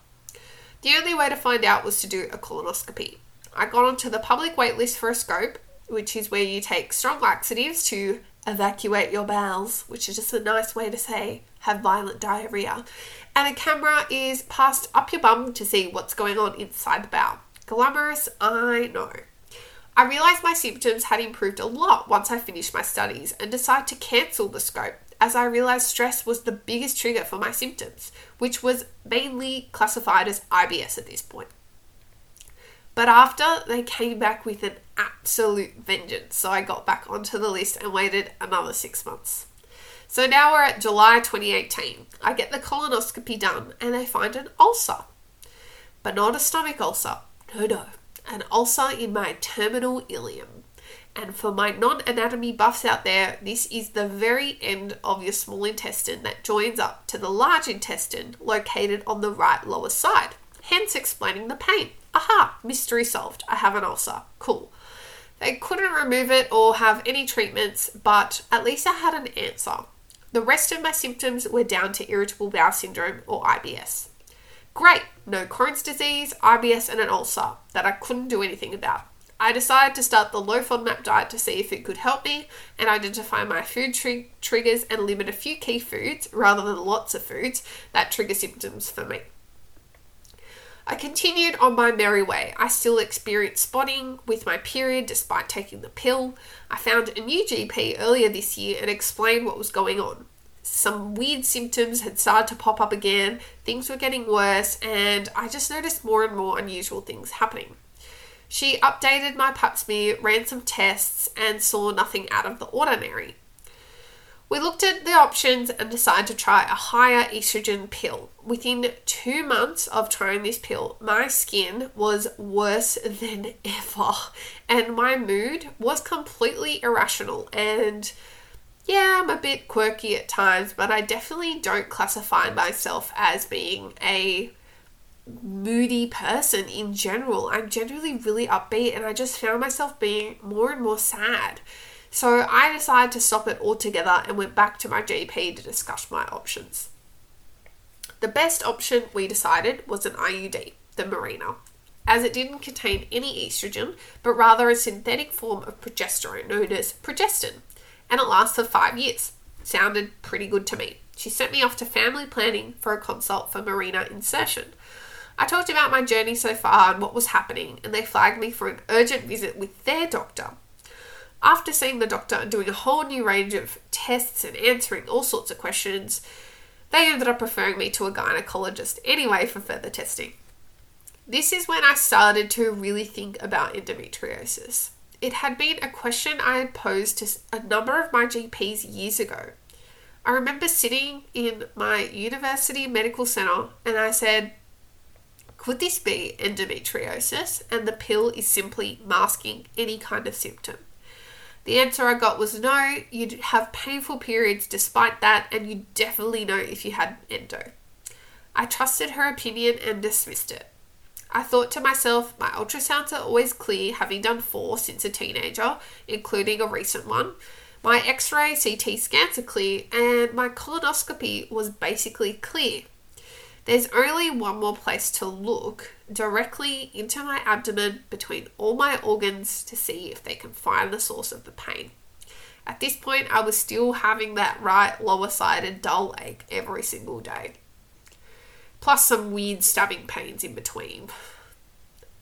The 0.82 0.96
only 0.96 1.13
way 1.13 1.27
to 1.27 1.36
find 1.36 1.65
out 1.65 1.84
was 1.84 2.00
to 2.01 2.08
do 2.08 2.29
a 2.32 2.38
colonoscopy. 2.38 3.17
I 3.53 3.65
got 3.65 3.86
onto 3.86 4.10
the 4.10 4.20
public 4.20 4.55
waitlist 4.55 4.98
for 4.98 5.10
a 5.10 5.15
scope, 5.15 5.58
which 5.88 6.15
is 6.15 6.32
where 6.32 6.44
you 6.44 6.62
take 6.62 6.94
strong 6.94 7.20
laxatives 7.20 7.84
to 7.88 8.22
evacuate 8.48 9.12
your 9.12 9.25
bowels, 9.25 9.84
which 9.88 10.08
is 10.08 10.15
just 10.15 10.34
a 10.34 10.39
nice 10.39 10.75
way 10.75 10.89
to 10.89 10.98
say 10.98 11.41
have 11.60 11.82
violent 11.82 12.20
diarrhea. 12.20 12.86
And 13.36 13.54
a 13.54 13.60
camera 13.60 14.06
is 14.10 14.44
passed 14.44 14.89
up 14.94 15.12
your 15.12 15.22
bum 15.22 15.54
to 15.54 15.65
see 15.65 15.88
what's 15.88 16.13
going 16.13 16.38
on 16.38 16.60
inside 16.60 17.04
the 17.04 17.08
bowel. 17.10 17.39
Glamorous, 17.65 18.30
I 18.39 18.89
know. 18.94 19.12
I 19.98 20.06
realised 20.06 20.44
my 20.44 20.54
symptoms 20.54 21.06
had 21.06 21.20
improved 21.20 21.60
a 21.60 21.65
lot 21.65 22.10
once 22.10 22.32
I 22.32 22.38
finished 22.38 22.74
my 22.74 22.82
studies 22.82 23.34
and 23.39 23.51
decided 23.51 23.88
to 23.88 23.96
cancel 23.96 24.48
the 24.48 24.60
scope 24.60 24.96
as 25.20 25.36
I 25.36 25.46
realised 25.46 25.88
stress 25.88 26.25
was 26.25 26.44
the 26.44 26.51
biggest 26.51 27.00
trigger 27.00 27.24
for 27.24 27.38
my 27.38 27.51
symptoms, 27.51 28.12
which 28.38 28.62
was 28.62 28.86
mainly 29.04 29.70
classified 29.72 30.27
as 30.27 30.42
IBS 30.51 30.98
at 30.98 31.08
this 31.08 31.22
point. 31.22 31.48
But 32.94 33.10
after 33.10 33.44
they 33.68 33.84
came 33.84 34.20
back 34.20 34.46
with 34.46 34.63
an 34.63 34.74
absolute 34.98 35.75
vengeance, 35.86 36.36
so 36.38 36.51
I 36.51 36.62
got 36.62 36.86
back 36.86 37.06
onto 37.10 37.38
the 37.38 37.50
list 37.50 37.77
and 37.77 37.94
waited 37.94 38.32
another 38.39 38.74
six 38.74 39.06
months. 39.06 39.48
So 40.07 40.25
now 40.25 40.53
we're 40.53 40.63
at 40.63 40.81
July 40.81 41.19
2018. 41.19 42.05
I 42.21 42.33
get 42.33 42.51
the 42.51 42.59
colonoscopy 42.59 43.39
done 43.39 43.74
and 43.81 43.93
they 43.93 44.05
find 44.05 44.35
an 44.35 44.50
ulcer. 44.59 45.05
But 46.03 46.15
not 46.15 46.35
a 46.35 46.39
stomach 46.39 46.79
ulcer. 46.79 47.17
No, 47.53 47.65
no. 47.65 47.85
An 48.27 48.43
ulcer 48.51 48.89
in 48.97 49.13
my 49.13 49.33
terminal 49.41 50.01
ileum. 50.03 50.63
And 51.15 51.35
for 51.35 51.51
my 51.51 51.71
non 51.71 52.01
anatomy 52.05 52.51
buffs 52.51 52.83
out 52.83 53.05
there, 53.05 53.39
this 53.41 53.67
is 53.67 53.89
the 53.89 54.07
very 54.07 54.57
end 54.62 54.97
of 55.03 55.24
your 55.24 55.31
small 55.31 55.63
intestine 55.63 56.24
that 56.24 56.43
joins 56.43 56.77
up 56.77 57.07
to 57.07 57.17
the 57.17 57.29
large 57.29 57.67
intestine 57.67 58.35
located 58.39 59.01
on 59.07 59.21
the 59.21 59.31
right 59.31 59.65
lower 59.65 59.89
side, 59.89 60.35
hence 60.63 60.93
explaining 60.93 61.47
the 61.47 61.55
pain. 61.55 61.91
Aha, 62.13 62.57
mystery 62.63 63.05
solved. 63.05 63.43
I 63.47 63.55
have 63.55 63.75
an 63.75 63.83
ulcer. 63.83 64.24
Cool. 64.39 64.71
They 65.39 65.55
couldn't 65.55 65.91
remove 65.91 66.31
it 66.31 66.51
or 66.51 66.75
have 66.75 67.01
any 67.05 67.25
treatments, 67.25 67.89
but 67.89 68.43
at 68.51 68.63
least 68.63 68.88
I 68.88 68.93
had 68.93 69.13
an 69.13 69.27
answer. 69.38 69.85
The 70.32 70.41
rest 70.41 70.72
of 70.72 70.82
my 70.82 70.91
symptoms 70.91 71.48
were 71.48 71.63
down 71.63 71.94
to 71.94 72.12
irritable 72.12 72.50
bowel 72.50 72.72
syndrome 72.72 73.22
or 73.27 73.44
IBS. 73.44 74.10
Great, 74.74 75.03
no 75.25 75.46
Crohn's 75.46 75.82
disease, 75.82 76.34
IBS, 76.44 76.89
and 76.89 77.00
an 77.00 77.10
ulcer 77.10 77.53
that 77.74 77.86
I 77.86 77.91
couldn't 77.91 78.27
do 78.27 78.44
anything 78.44 78.74
about. 78.74 79.08
I 79.39 79.51
decided 79.51 79.96
to 79.96 80.03
start 80.03 80.32
the 80.32 80.41
low 80.41 80.62
FODMAP 80.62 81.03
diet 81.03 81.29
to 81.29 81.39
see 81.39 81.60
if 81.60 81.74
it 81.74 81.84
could 81.84 81.98
help 81.98 82.24
me 82.24 82.48
and 82.79 82.89
identify 82.89 83.44
my 83.44 83.62
food 83.62 83.94
tr- 83.94 84.29
triggers 84.41 84.84
and 84.84 85.01
limit 85.01 85.27
a 85.27 85.34
few 85.34 85.58
key 85.58 85.79
foods 85.79 86.29
rather 86.32 86.62
than 86.62 86.86
lots 86.86 87.15
of 87.15 87.24
foods 87.24 87.63
that 87.91 88.12
trigger 88.12 88.34
symptoms 88.34 88.89
for 88.89 89.05
me. 89.05 89.22
I 90.88 90.94
continued 90.94 91.56
on 91.56 91.75
my 91.75 91.92
merry 91.92 92.22
way. 92.22 92.54
I 92.58 92.68
still 92.68 93.00
experienced 93.00 93.63
spotting 93.63 94.20
with 94.27 94.46
my 94.46 94.58
period 94.58 95.08
despite 95.08 95.50
taking 95.50 95.82
the 95.82 95.89
pill. 95.89 96.36
I 96.70 96.77
found 96.77 97.10
a 97.10 97.22
new 97.22 97.44
GP 97.44 98.00
earlier 98.00 98.30
this 98.30 98.56
year 98.56 98.77
and 98.80 98.89
explained 98.89 99.48
what 99.48 99.58
was 99.58 99.72
going 99.72 100.00
on. 100.00 100.25
Some 100.62 101.15
weird 101.15 101.44
symptoms 101.44 102.01
had 102.01 102.20
started 102.20 102.48
to 102.50 102.56
pop 102.56 102.80
up 102.80 102.92
again, 102.92 103.39
things 103.63 103.89
were 103.89 103.98
getting 103.98 104.27
worse, 104.27 104.80
and 104.82 105.30
I 105.36 105.48
just 105.48 105.72
noticed 105.72 106.04
more 106.04 106.24
and 106.24 106.36
more 106.36 106.60
unusual 106.60 107.01
things 107.01 107.32
happening. 107.32 107.75
She 108.48 108.77
updated 108.77 109.36
my 109.36 109.51
pap 109.51 109.77
smear, 109.77 110.18
ran 110.22 110.46
some 110.46 110.62
tests, 110.62 111.30
and 111.36 111.62
saw 111.62 111.92
nothing 111.92 112.27
out 112.32 112.46
of 112.46 112.60
the 112.60 112.65
ordinary. 112.65 113.36
We 114.48 114.60
looked 114.60 114.84
at 114.84 115.06
the 115.06 115.12
options 115.12 115.70
and 115.70 115.90
decided 115.90 116.28
to 116.28 116.36
try 116.36 116.64
a 116.64 116.68
higher 116.68 117.24
estrogen 117.30 117.90
pill. 117.90 118.30
Within 118.44 118.86
two 119.06 119.44
months 119.44 119.88
of 119.88 120.10
trying 120.10 120.44
this 120.44 120.60
pill, 120.60 120.98
my 121.00 121.28
skin 121.28 121.90
was 121.96 122.28
worse 122.38 122.98
than 123.06 123.54
ever, 123.64 124.12
and 124.70 124.96
my 124.96 125.18
mood 125.18 125.70
was 125.80 126.00
completely 126.00 126.82
irrational. 126.84 127.50
And 127.52 128.12
yeah, 128.86 129.22
I'm 129.22 129.32
a 129.32 129.38
bit 129.38 129.68
quirky 129.68 130.16
at 130.16 130.28
times, 130.28 130.74
but 130.74 130.92
I 130.92 131.02
definitely 131.02 131.60
don't 131.60 131.90
classify 131.90 132.52
myself 132.52 133.12
as 133.16 133.46
being 133.46 133.94
a 134.02 134.52
moody 135.42 136.06
person 136.06 136.66
in 136.66 136.94
general. 136.94 137.50
I'm 137.52 137.70
generally 137.70 138.16
really 138.16 138.48
upbeat 138.48 138.96
and 138.96 139.06
I 139.06 139.14
just 139.14 139.40
found 139.40 139.60
myself 139.60 140.00
being 140.00 140.38
more 140.44 140.72
and 140.72 140.82
more 140.82 141.00
sad. 141.00 141.62
So 142.15 142.48
I 142.50 142.72
decided 142.72 143.12
to 143.12 143.19
stop 143.19 143.45
it 143.45 143.60
altogether 143.60 144.24
and 144.25 144.38
went 144.38 144.55
back 144.55 144.79
to 144.79 144.88
my 144.88 145.01
GP 145.01 145.57
to 145.57 145.62
discuss 145.62 146.10
my 146.10 146.24
options. 146.27 146.88
The 148.22 148.29
best 148.29 148.65
option 148.65 149.03
we 149.13 149.27
decided 149.27 149.86
was 149.86 150.05
an 150.05 150.13
IUD, 150.13 150.72
the 150.95 151.03
Mirena, 151.03 151.55
as 152.07 152.24
it 152.24 152.31
didn't 152.31 152.60
contain 152.60 153.07
any 153.12 153.45
estrogen, 153.45 153.98
but 154.24 154.31
rather 154.31 154.69
a 154.69 154.77
synthetic 154.77 155.34
form 155.34 155.63
of 155.63 155.81
progesterone 155.81 156.48
known 156.48 156.72
as 156.72 156.93
progestin, 156.93 157.55
and 158.10 158.22
it 158.22 158.29
lasts 158.29 158.55
for 158.55 158.63
five 158.63 158.98
years. 158.98 159.34
Sounded 159.63 160.13
pretty 160.22 160.48
good 160.48 160.65
to 160.67 160.77
me. 160.77 161.00
She 161.17 161.29
sent 161.29 161.51
me 161.51 161.62
off 161.63 161.75
to 161.75 161.86
family 161.86 162.27
planning 162.27 162.75
for 162.79 162.93
a 162.93 162.98
consult 162.98 163.51
for 163.51 163.62
Mirena 163.62 164.10
insertion. 164.10 164.72
I 165.38 165.45
talked 165.45 165.69
about 165.69 165.91
my 165.91 166.01
journey 166.01 166.36
so 166.36 166.55
far 166.55 166.93
and 166.93 167.01
what 167.01 167.13
was 167.13 167.27
happening, 167.27 167.81
and 167.84 167.93
they 167.93 168.03
flagged 168.03 168.39
me 168.39 168.51
for 168.51 168.69
an 168.69 168.79
urgent 168.88 169.25
visit 169.25 169.57
with 169.57 169.84
their 169.84 170.07
doctor. 170.07 170.51
After 171.46 171.72
seeing 171.72 172.00
the 172.00 172.08
doctor 172.08 172.38
and 172.38 172.50
doing 172.50 172.68
a 172.68 172.74
whole 172.74 173.04
new 173.04 173.24
range 173.24 173.54
of 173.54 173.78
tests 173.92 174.44
and 174.44 174.58
answering 174.58 175.08
all 175.08 175.22
sorts 175.22 175.52
of 175.52 175.60
questions, 175.60 176.22
they 176.90 177.08
ended 177.08 177.28
up 177.28 177.40
referring 177.40 177.78
me 177.78 177.92
to 177.92 178.08
a 178.08 178.12
gynecologist 178.12 178.98
anyway 179.06 179.46
for 179.46 179.60
further 179.60 179.92
testing. 179.92 180.34
This 181.28 181.54
is 181.54 181.68
when 181.68 181.84
I 181.84 181.94
started 181.94 182.50
to 182.52 182.72
really 182.72 183.04
think 183.04 183.42
about 183.44 183.75
endometriosis. 183.75 184.90
It 185.22 185.34
had 185.34 185.56
been 185.56 185.78
a 185.84 185.90
question 185.90 186.40
I 186.42 186.58
had 186.58 186.74
posed 186.74 187.20
to 187.20 187.28
a 187.54 187.62
number 187.62 188.02
of 188.02 188.12
my 188.12 188.25
GPs 188.25 188.84
years 188.92 189.20
ago. 189.20 189.52
I 190.25 190.32
remember 190.32 190.68
sitting 190.68 191.25
in 191.36 191.66
my 191.75 192.06
university 192.06 192.88
medical 192.88 193.28
center 193.28 193.70
and 193.86 193.98
I 193.98 194.10
said, 194.10 194.54
could 195.58 195.80
this 195.80 196.00
be 196.00 196.36
endometriosis 196.40 197.62
and 197.72 197.88
the 197.88 197.92
pill 197.92 198.30
is 198.30 198.48
simply 198.48 199.00
masking 199.06 199.68
any 199.78 200.00
kind 200.00 200.25
of 200.25 200.34
symptom? 200.34 200.78
The 201.65 201.79
answer 201.79 202.07
I 202.07 202.13
got 202.13 202.38
was 202.39 202.60
no, 202.60 202.98
you'd 203.12 203.34
have 203.34 203.74
painful 203.74 204.17
periods 204.17 204.67
despite 204.67 205.19
that, 205.22 205.48
and 205.51 205.67
you 205.67 205.88
definitely 205.95 206.45
know 206.45 206.57
if 206.57 206.86
you 206.86 206.91
had 206.91 207.17
endo. 207.29 207.72
I 208.55 208.65
trusted 208.65 209.12
her 209.12 209.27
opinion 209.27 209.79
and 209.86 210.01
dismissed 210.01 210.51
it. 210.51 210.67
I 211.31 211.41
thought 211.41 211.72
to 211.72 211.81
myself, 211.81 212.39
my 212.39 212.48
ultrasounds 212.50 213.12
are 213.12 213.22
always 213.22 213.51
clear, 213.51 213.93
having 213.93 214.22
done 214.22 214.39
four 214.39 214.77
since 214.77 215.03
a 215.03 215.10
teenager, 215.10 215.77
including 216.07 216.62
a 216.62 216.67
recent 216.67 217.07
one. 217.07 217.34
My 217.84 218.00
x 218.00 218.31
ray 218.31 218.55
CT 218.55 219.00
scans 219.00 219.38
are 219.39 219.43
clear, 219.43 219.84
and 219.91 220.34
my 220.34 220.50
colonoscopy 220.50 221.51
was 221.51 221.72
basically 221.72 222.34
clear. 222.34 222.84
There's 223.65 223.88
only 223.88 224.29
one 224.29 224.60
more 224.60 224.75
place 224.75 225.10
to 225.12 225.25
look 225.25 225.95
directly 226.12 226.91
into 226.93 227.24
my 227.24 227.41
abdomen 227.45 228.03
between 228.12 228.48
all 228.60 228.75
my 228.75 229.00
organs 229.01 229.63
to 229.63 229.75
see 229.75 230.12
if 230.12 230.24
they 230.24 230.36
can 230.36 230.51
find 230.51 230.93
the 230.93 231.00
source 231.00 231.31
of 231.31 231.45
the 231.45 231.51
pain. 231.51 231.89
At 232.67 232.79
this 232.79 232.95
point, 232.95 233.27
I 233.31 233.41
was 233.41 233.57
still 233.57 233.93
having 233.93 234.36
that 234.36 234.62
right 234.62 235.00
lower 235.03 235.29
side 235.29 235.63
sided 235.63 235.81
dull 235.81 236.13
ache 236.19 236.45
every 236.51 236.84
single 236.84 237.19
day, 237.19 237.53
plus 238.81 239.05
some 239.05 239.31
weird 239.31 239.63
stabbing 239.63 240.05
pains 240.05 240.43
in 240.43 240.53
between. 240.53 241.10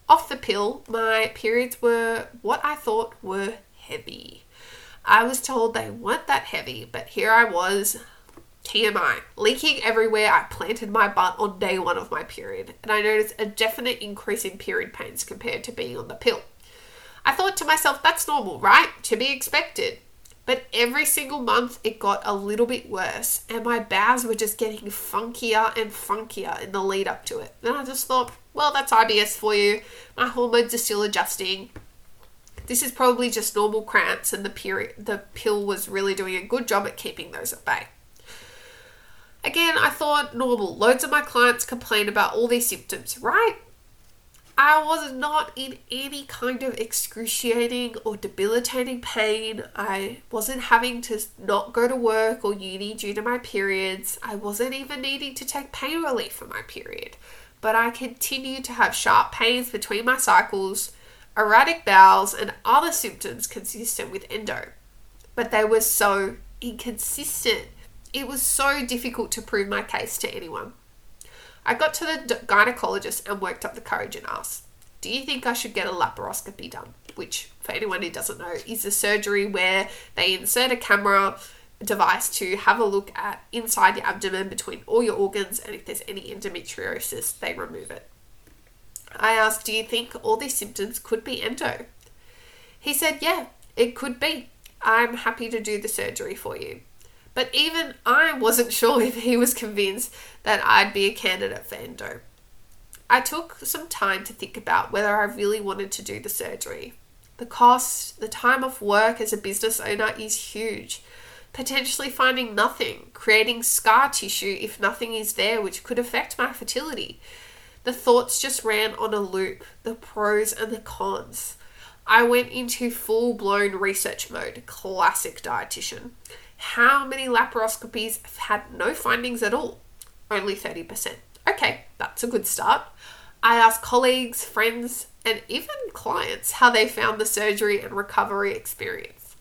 Off 0.08 0.30
the 0.30 0.36
pill, 0.36 0.84
my 0.88 1.32
periods 1.34 1.82
were 1.82 2.28
what 2.42 2.62
I 2.64 2.76
thought 2.76 3.16
were 3.22 3.56
heavy. 3.78 4.44
I 5.06 5.24
was 5.24 5.42
told 5.42 5.74
they 5.74 5.90
weren't 5.90 6.28
that 6.28 6.44
heavy, 6.44 6.88
but 6.90 7.08
here 7.10 7.32
I 7.32 7.46
was 7.46 7.98
TMI, 8.74 9.22
leaking 9.36 9.84
everywhere. 9.84 10.34
I 10.34 10.48
planted 10.50 10.90
my 10.90 11.08
butt 11.08 11.36
on 11.38 11.60
day 11.60 11.78
one 11.78 11.96
of 11.96 12.10
my 12.10 12.24
period, 12.24 12.74
and 12.82 12.92
I 12.92 13.04
noticed 13.04 13.36
a 13.38 13.46
definite 13.46 14.00
increase 14.00 14.46
in 14.46 14.58
period 14.58 14.94
pains 14.94 15.24
compared 15.24 15.64
to 15.66 15.72
being 15.72 15.96
on 15.96 16.08
the 16.08 16.16
pill. 16.16 16.42
I 17.24 17.34
thought 17.34 17.56
to 17.58 17.66
myself, 17.66 18.02
that's 18.02 18.28
normal, 18.28 18.60
right? 18.60 18.90
To 19.04 19.16
be 19.16 19.32
expected. 19.32 20.00
But 20.48 20.64
every 20.74 21.06
single 21.06 21.40
month 21.40 21.80
it 21.84 22.00
got 22.00 22.24
a 22.26 22.34
little 22.34 22.66
bit 22.66 22.90
worse, 22.90 23.46
and 23.48 23.64
my 23.64 23.80
bowels 23.80 24.26
were 24.26 24.34
just 24.34 24.58
getting 24.58 24.90
funkier 24.90 25.78
and 25.78 25.92
funkier 25.92 26.60
in 26.60 26.72
the 26.72 26.84
lead 26.84 27.08
up 27.08 27.28
to 27.28 27.38
it. 27.38 27.54
And 27.62 27.78
I 27.78 27.86
just 27.86 28.08
thought, 28.08 28.32
well, 28.56 28.74
that's 28.74 28.92
IBS 28.92 29.38
for 29.38 29.54
you. 29.54 29.82
My 30.18 30.30
hormones 30.30 30.74
are 30.74 30.80
still 30.80 31.04
adjusting. 31.04 31.70
This 32.66 32.82
is 32.82 32.92
probably 32.92 33.30
just 33.30 33.56
normal 33.56 33.84
cramps, 33.84 34.34
and 34.34 34.44
the 34.44 34.50
period 34.50 34.96
the 34.98 35.20
pill 35.36 35.64
was 35.64 35.88
really 35.88 36.16
doing 36.16 36.36
a 36.36 36.42
good 36.42 36.68
job 36.68 36.88
at 36.88 36.98
keeping 36.98 37.32
those 37.32 37.54
at 37.54 37.64
bay. 37.64 37.90
Again, 39.44 39.76
I 39.78 39.90
thought 39.90 40.36
normal. 40.36 40.76
Loads 40.76 41.04
of 41.04 41.12
my 41.12 41.22
clients 41.22 41.66
complain 41.66 42.08
about 42.08 42.34
all 42.34 42.48
these 42.48 42.68
symptoms, 42.68 43.18
right? 43.18 43.58
I 44.58 44.84
was 44.84 45.12
not 45.12 45.52
in 45.56 45.80
any 45.92 46.26
kind 46.26 46.62
of 46.62 46.76
excruciating 46.76 47.96
or 48.06 48.16
debilitating 48.16 49.02
pain. 49.02 49.64
I 49.76 50.22
wasn't 50.32 50.64
having 50.64 51.02
to 51.04 51.20
not 51.40 51.74
go 51.74 51.88
to 51.88 51.96
work 51.96 52.46
or 52.46 52.54
uni 52.54 52.94
due 52.94 53.16
to 53.16 53.22
my 53.22 53.40
periods. 53.40 54.20
I 54.22 54.36
wasn't 54.36 54.76
even 54.76 55.02
needing 55.02 55.34
to 55.36 55.46
take 55.46 55.72
pain 55.72 56.04
relief 56.04 56.34
for 56.34 56.46
my 56.46 56.62
period. 56.68 57.18
But 57.62 57.76
I 57.76 57.90
continued 57.90 58.64
to 58.66 58.74
have 58.74 58.94
sharp 58.94 59.32
pains 59.32 59.72
between 59.72 60.06
my 60.06 60.18
cycles, 60.18 60.92
erratic 61.36 61.84
bowels, 61.84 62.34
and 62.34 62.54
other 62.64 62.92
symptoms 62.92 63.48
consistent 63.48 64.12
with 64.12 64.28
endo. 64.30 64.68
But 65.34 65.50
they 65.50 65.66
were 65.66 65.82
so 65.82 66.36
inconsistent 66.62 67.70
it 68.14 68.28
was 68.28 68.42
so 68.42 68.86
difficult 68.86 69.32
to 69.32 69.42
prove 69.42 69.68
my 69.68 69.82
case 69.82 70.18
to 70.20 70.34
anyone. 70.34 70.74
I 71.66 71.74
got 71.74 71.94
to 71.96 72.06
the 72.06 72.36
gynecologist 72.46 73.30
and 73.30 73.42
worked 73.42 73.66
up 73.66 73.76
the 73.76 73.82
courage 73.82 74.16
and 74.16 74.26
asked, 74.28 74.64
Do 75.02 75.10
you 75.10 75.26
think 75.26 75.46
I 75.46 75.54
should 75.54 75.74
get 75.74 75.88
a 75.88 75.92
laparoscopy 75.92 76.70
done? 76.70 76.94
Which, 77.16 77.50
for 77.60 77.72
anyone 77.72 78.02
who 78.02 78.10
doesn't 78.10 78.40
know, 78.40 78.56
is 78.68 78.86
a 78.86 78.92
surgery 78.92 79.46
where 79.46 79.90
they 80.16 80.34
insert 80.34 80.72
a 80.72 80.78
camera 80.78 81.38
device 81.84 82.30
to 82.38 82.56
have 82.56 82.80
a 82.80 82.86
look 82.86 83.12
at 83.18 83.44
inside 83.52 83.98
your 83.98 84.06
abdomen 84.06 84.50
between 84.50 84.82
all 84.88 85.04
your 85.04 85.16
organs, 85.16 85.60
and 85.60 85.76
if 85.76 85.86
there's 85.86 86.04
any 86.08 86.22
endometriosis, 86.34 87.40
they 87.40 87.54
remove 87.54 87.92
it. 87.92 88.10
I 89.16 89.34
asked, 89.34 89.66
Do 89.66 89.74
you 89.74 89.84
think 89.84 90.16
all 90.24 90.38
these 90.38 90.56
symptoms 90.56 91.00
could 91.00 91.24
be 91.24 91.42
endo? 91.42 91.86
He 92.80 92.94
said, 92.94 93.20
Yeah, 93.22 93.48
it 93.76 93.96
could 93.96 94.20
be. 94.20 94.50
I'm 94.82 95.16
happy 95.18 95.50
to 95.50 95.62
do 95.62 95.82
the 95.82 95.88
surgery 95.88 96.36
for 96.36 96.58
you. 96.58 96.82
But 97.34 97.50
even 97.54 97.96
I 98.06 98.34
wasn't 98.34 98.74
sure 98.74 99.02
if 99.04 99.16
he 99.16 99.38
was 99.38 99.54
convinced 99.54 100.14
that 100.44 100.62
I'd 100.64 100.94
be 100.94 101.06
a 101.06 101.14
candidate 101.14 101.66
for 101.66 101.76
endo. 101.76 102.20
I 103.10 103.22
took 103.22 103.58
some 103.60 103.88
time 103.88 104.24
to 104.24 104.34
think 104.34 104.58
about 104.58 104.92
whether 104.92 105.16
I 105.16 105.26
really 105.26 105.62
wanted 105.62 105.92
to 105.94 106.02
do 106.02 106.20
the 106.20 106.30
surgery. 106.30 106.94
The 107.38 107.46
cost, 107.46 108.20
the 108.20 108.28
time 108.28 108.64
off 108.64 108.82
work 108.82 109.20
as 109.20 109.34
a 109.34 109.38
business 109.38 109.80
owner 109.80 110.14
is 110.18 110.54
huge. 110.54 111.04
Potentially 111.52 112.10
finding 112.10 112.56
nothing, 112.56 113.12
creating 113.14 113.64
scar 113.64 114.10
tissue 114.10 114.58
if 114.60 114.80
nothing 114.80 115.14
is 115.14 115.34
there, 115.34 115.62
which 115.62 115.84
could 115.84 116.00
affect 116.00 116.38
my 116.38 116.52
fertility. 116.54 117.20
The 117.84 117.94
thoughts 117.94 118.42
just 118.42 118.64
ran 118.64 118.96
on 118.96 119.14
a 119.14 119.20
loop, 119.20 119.64
the 119.84 119.94
pros 119.94 120.54
and 120.54 120.72
the 120.72 120.80
cons. 120.80 121.58
I 122.08 122.24
went 122.24 122.50
into 122.50 122.90
full 122.90 123.34
blown 123.34 123.74
research 123.74 124.32
mode, 124.32 124.64
classic 124.66 125.42
dietitian. 125.42 126.12
How 126.64 127.06
many 127.06 127.28
laparoscopies 127.28 128.24
have 128.24 128.38
had 128.38 128.74
no 128.74 128.96
findings 128.96 129.44
at 129.44 129.54
all? 129.54 129.80
Only 130.32 130.56
30%. 130.56 131.16
Okay, 131.48 131.82
that's 132.00 132.24
a 132.24 132.28
good 132.28 132.48
start. 132.48 132.84
I 133.44 133.58
asked 133.58 133.84
colleagues, 133.84 134.44
friends, 134.44 135.08
and 135.24 135.44
even 135.48 135.76
clients 135.92 136.54
how 136.54 136.72
they 136.72 136.88
found 136.88 137.20
the 137.22 137.26
surgery 137.26 137.82
and 137.82 137.92
recovery 137.92 138.54
experience. 138.54 139.36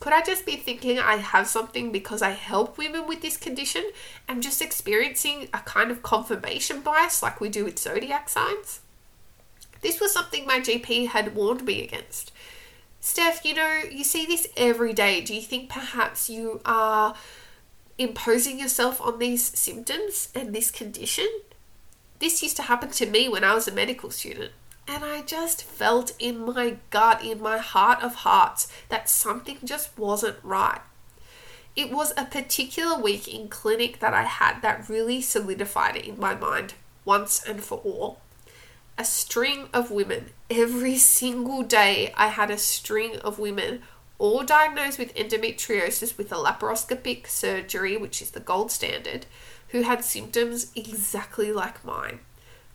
Could 0.00 0.12
I 0.12 0.20
just 0.22 0.44
be 0.44 0.56
thinking 0.56 0.98
I 0.98 1.16
have 1.16 1.46
something 1.46 1.90
because 1.90 2.20
I 2.20 2.30
help 2.30 2.76
women 2.76 3.06
with 3.06 3.22
this 3.22 3.38
condition 3.38 3.90
and 4.28 4.42
just 4.42 4.60
experiencing 4.60 5.48
a 5.54 5.60
kind 5.60 5.90
of 5.90 6.02
confirmation 6.02 6.80
bias 6.80 7.22
like 7.22 7.40
we 7.40 7.48
do 7.48 7.64
with 7.64 7.78
zodiac 7.78 8.28
signs? 8.28 8.80
This 9.80 10.00
was 10.00 10.12
something 10.12 10.44
my 10.44 10.60
GP 10.60 11.08
had 11.08 11.34
warned 11.34 11.64
me 11.64 11.84
against. 11.84 12.32
Steph, 13.04 13.44
you 13.44 13.52
know, 13.52 13.82
you 13.92 14.02
see 14.02 14.24
this 14.24 14.48
every 14.56 14.94
day. 14.94 15.20
Do 15.20 15.34
you 15.34 15.42
think 15.42 15.68
perhaps 15.68 16.30
you 16.30 16.62
are 16.64 17.14
imposing 17.98 18.58
yourself 18.58 18.98
on 18.98 19.18
these 19.18 19.44
symptoms 19.44 20.30
and 20.34 20.54
this 20.54 20.70
condition? 20.70 21.28
This 22.18 22.42
used 22.42 22.56
to 22.56 22.62
happen 22.62 22.88
to 22.92 23.04
me 23.04 23.28
when 23.28 23.44
I 23.44 23.54
was 23.54 23.68
a 23.68 23.72
medical 23.72 24.10
student. 24.10 24.52
And 24.88 25.04
I 25.04 25.20
just 25.20 25.64
felt 25.64 26.12
in 26.18 26.46
my 26.46 26.78
gut, 26.88 27.22
in 27.22 27.42
my 27.42 27.58
heart 27.58 28.02
of 28.02 28.14
hearts, 28.14 28.72
that 28.88 29.10
something 29.10 29.58
just 29.62 29.98
wasn't 29.98 30.38
right. 30.42 30.80
It 31.76 31.92
was 31.92 32.14
a 32.16 32.24
particular 32.24 32.98
week 32.98 33.28
in 33.28 33.48
clinic 33.48 33.98
that 33.98 34.14
I 34.14 34.22
had 34.22 34.62
that 34.62 34.88
really 34.88 35.20
solidified 35.20 35.96
it 35.96 36.06
in 36.06 36.18
my 36.18 36.34
mind 36.34 36.72
once 37.04 37.44
and 37.44 37.62
for 37.62 37.80
all. 37.80 38.20
A 38.96 39.04
string 39.04 39.68
of 39.72 39.90
women, 39.90 40.30
every 40.48 40.96
single 40.98 41.64
day, 41.64 42.14
I 42.16 42.28
had 42.28 42.48
a 42.48 42.56
string 42.56 43.16
of 43.18 43.40
women 43.40 43.82
all 44.18 44.44
diagnosed 44.44 45.00
with 45.00 45.14
endometriosis 45.16 46.16
with 46.16 46.30
a 46.30 46.36
laparoscopic 46.36 47.26
surgery, 47.26 47.96
which 47.96 48.22
is 48.22 48.30
the 48.30 48.38
gold 48.38 48.70
standard, 48.70 49.26
who 49.70 49.82
had 49.82 50.04
symptoms 50.04 50.70
exactly 50.76 51.50
like 51.50 51.84
mine. 51.84 52.20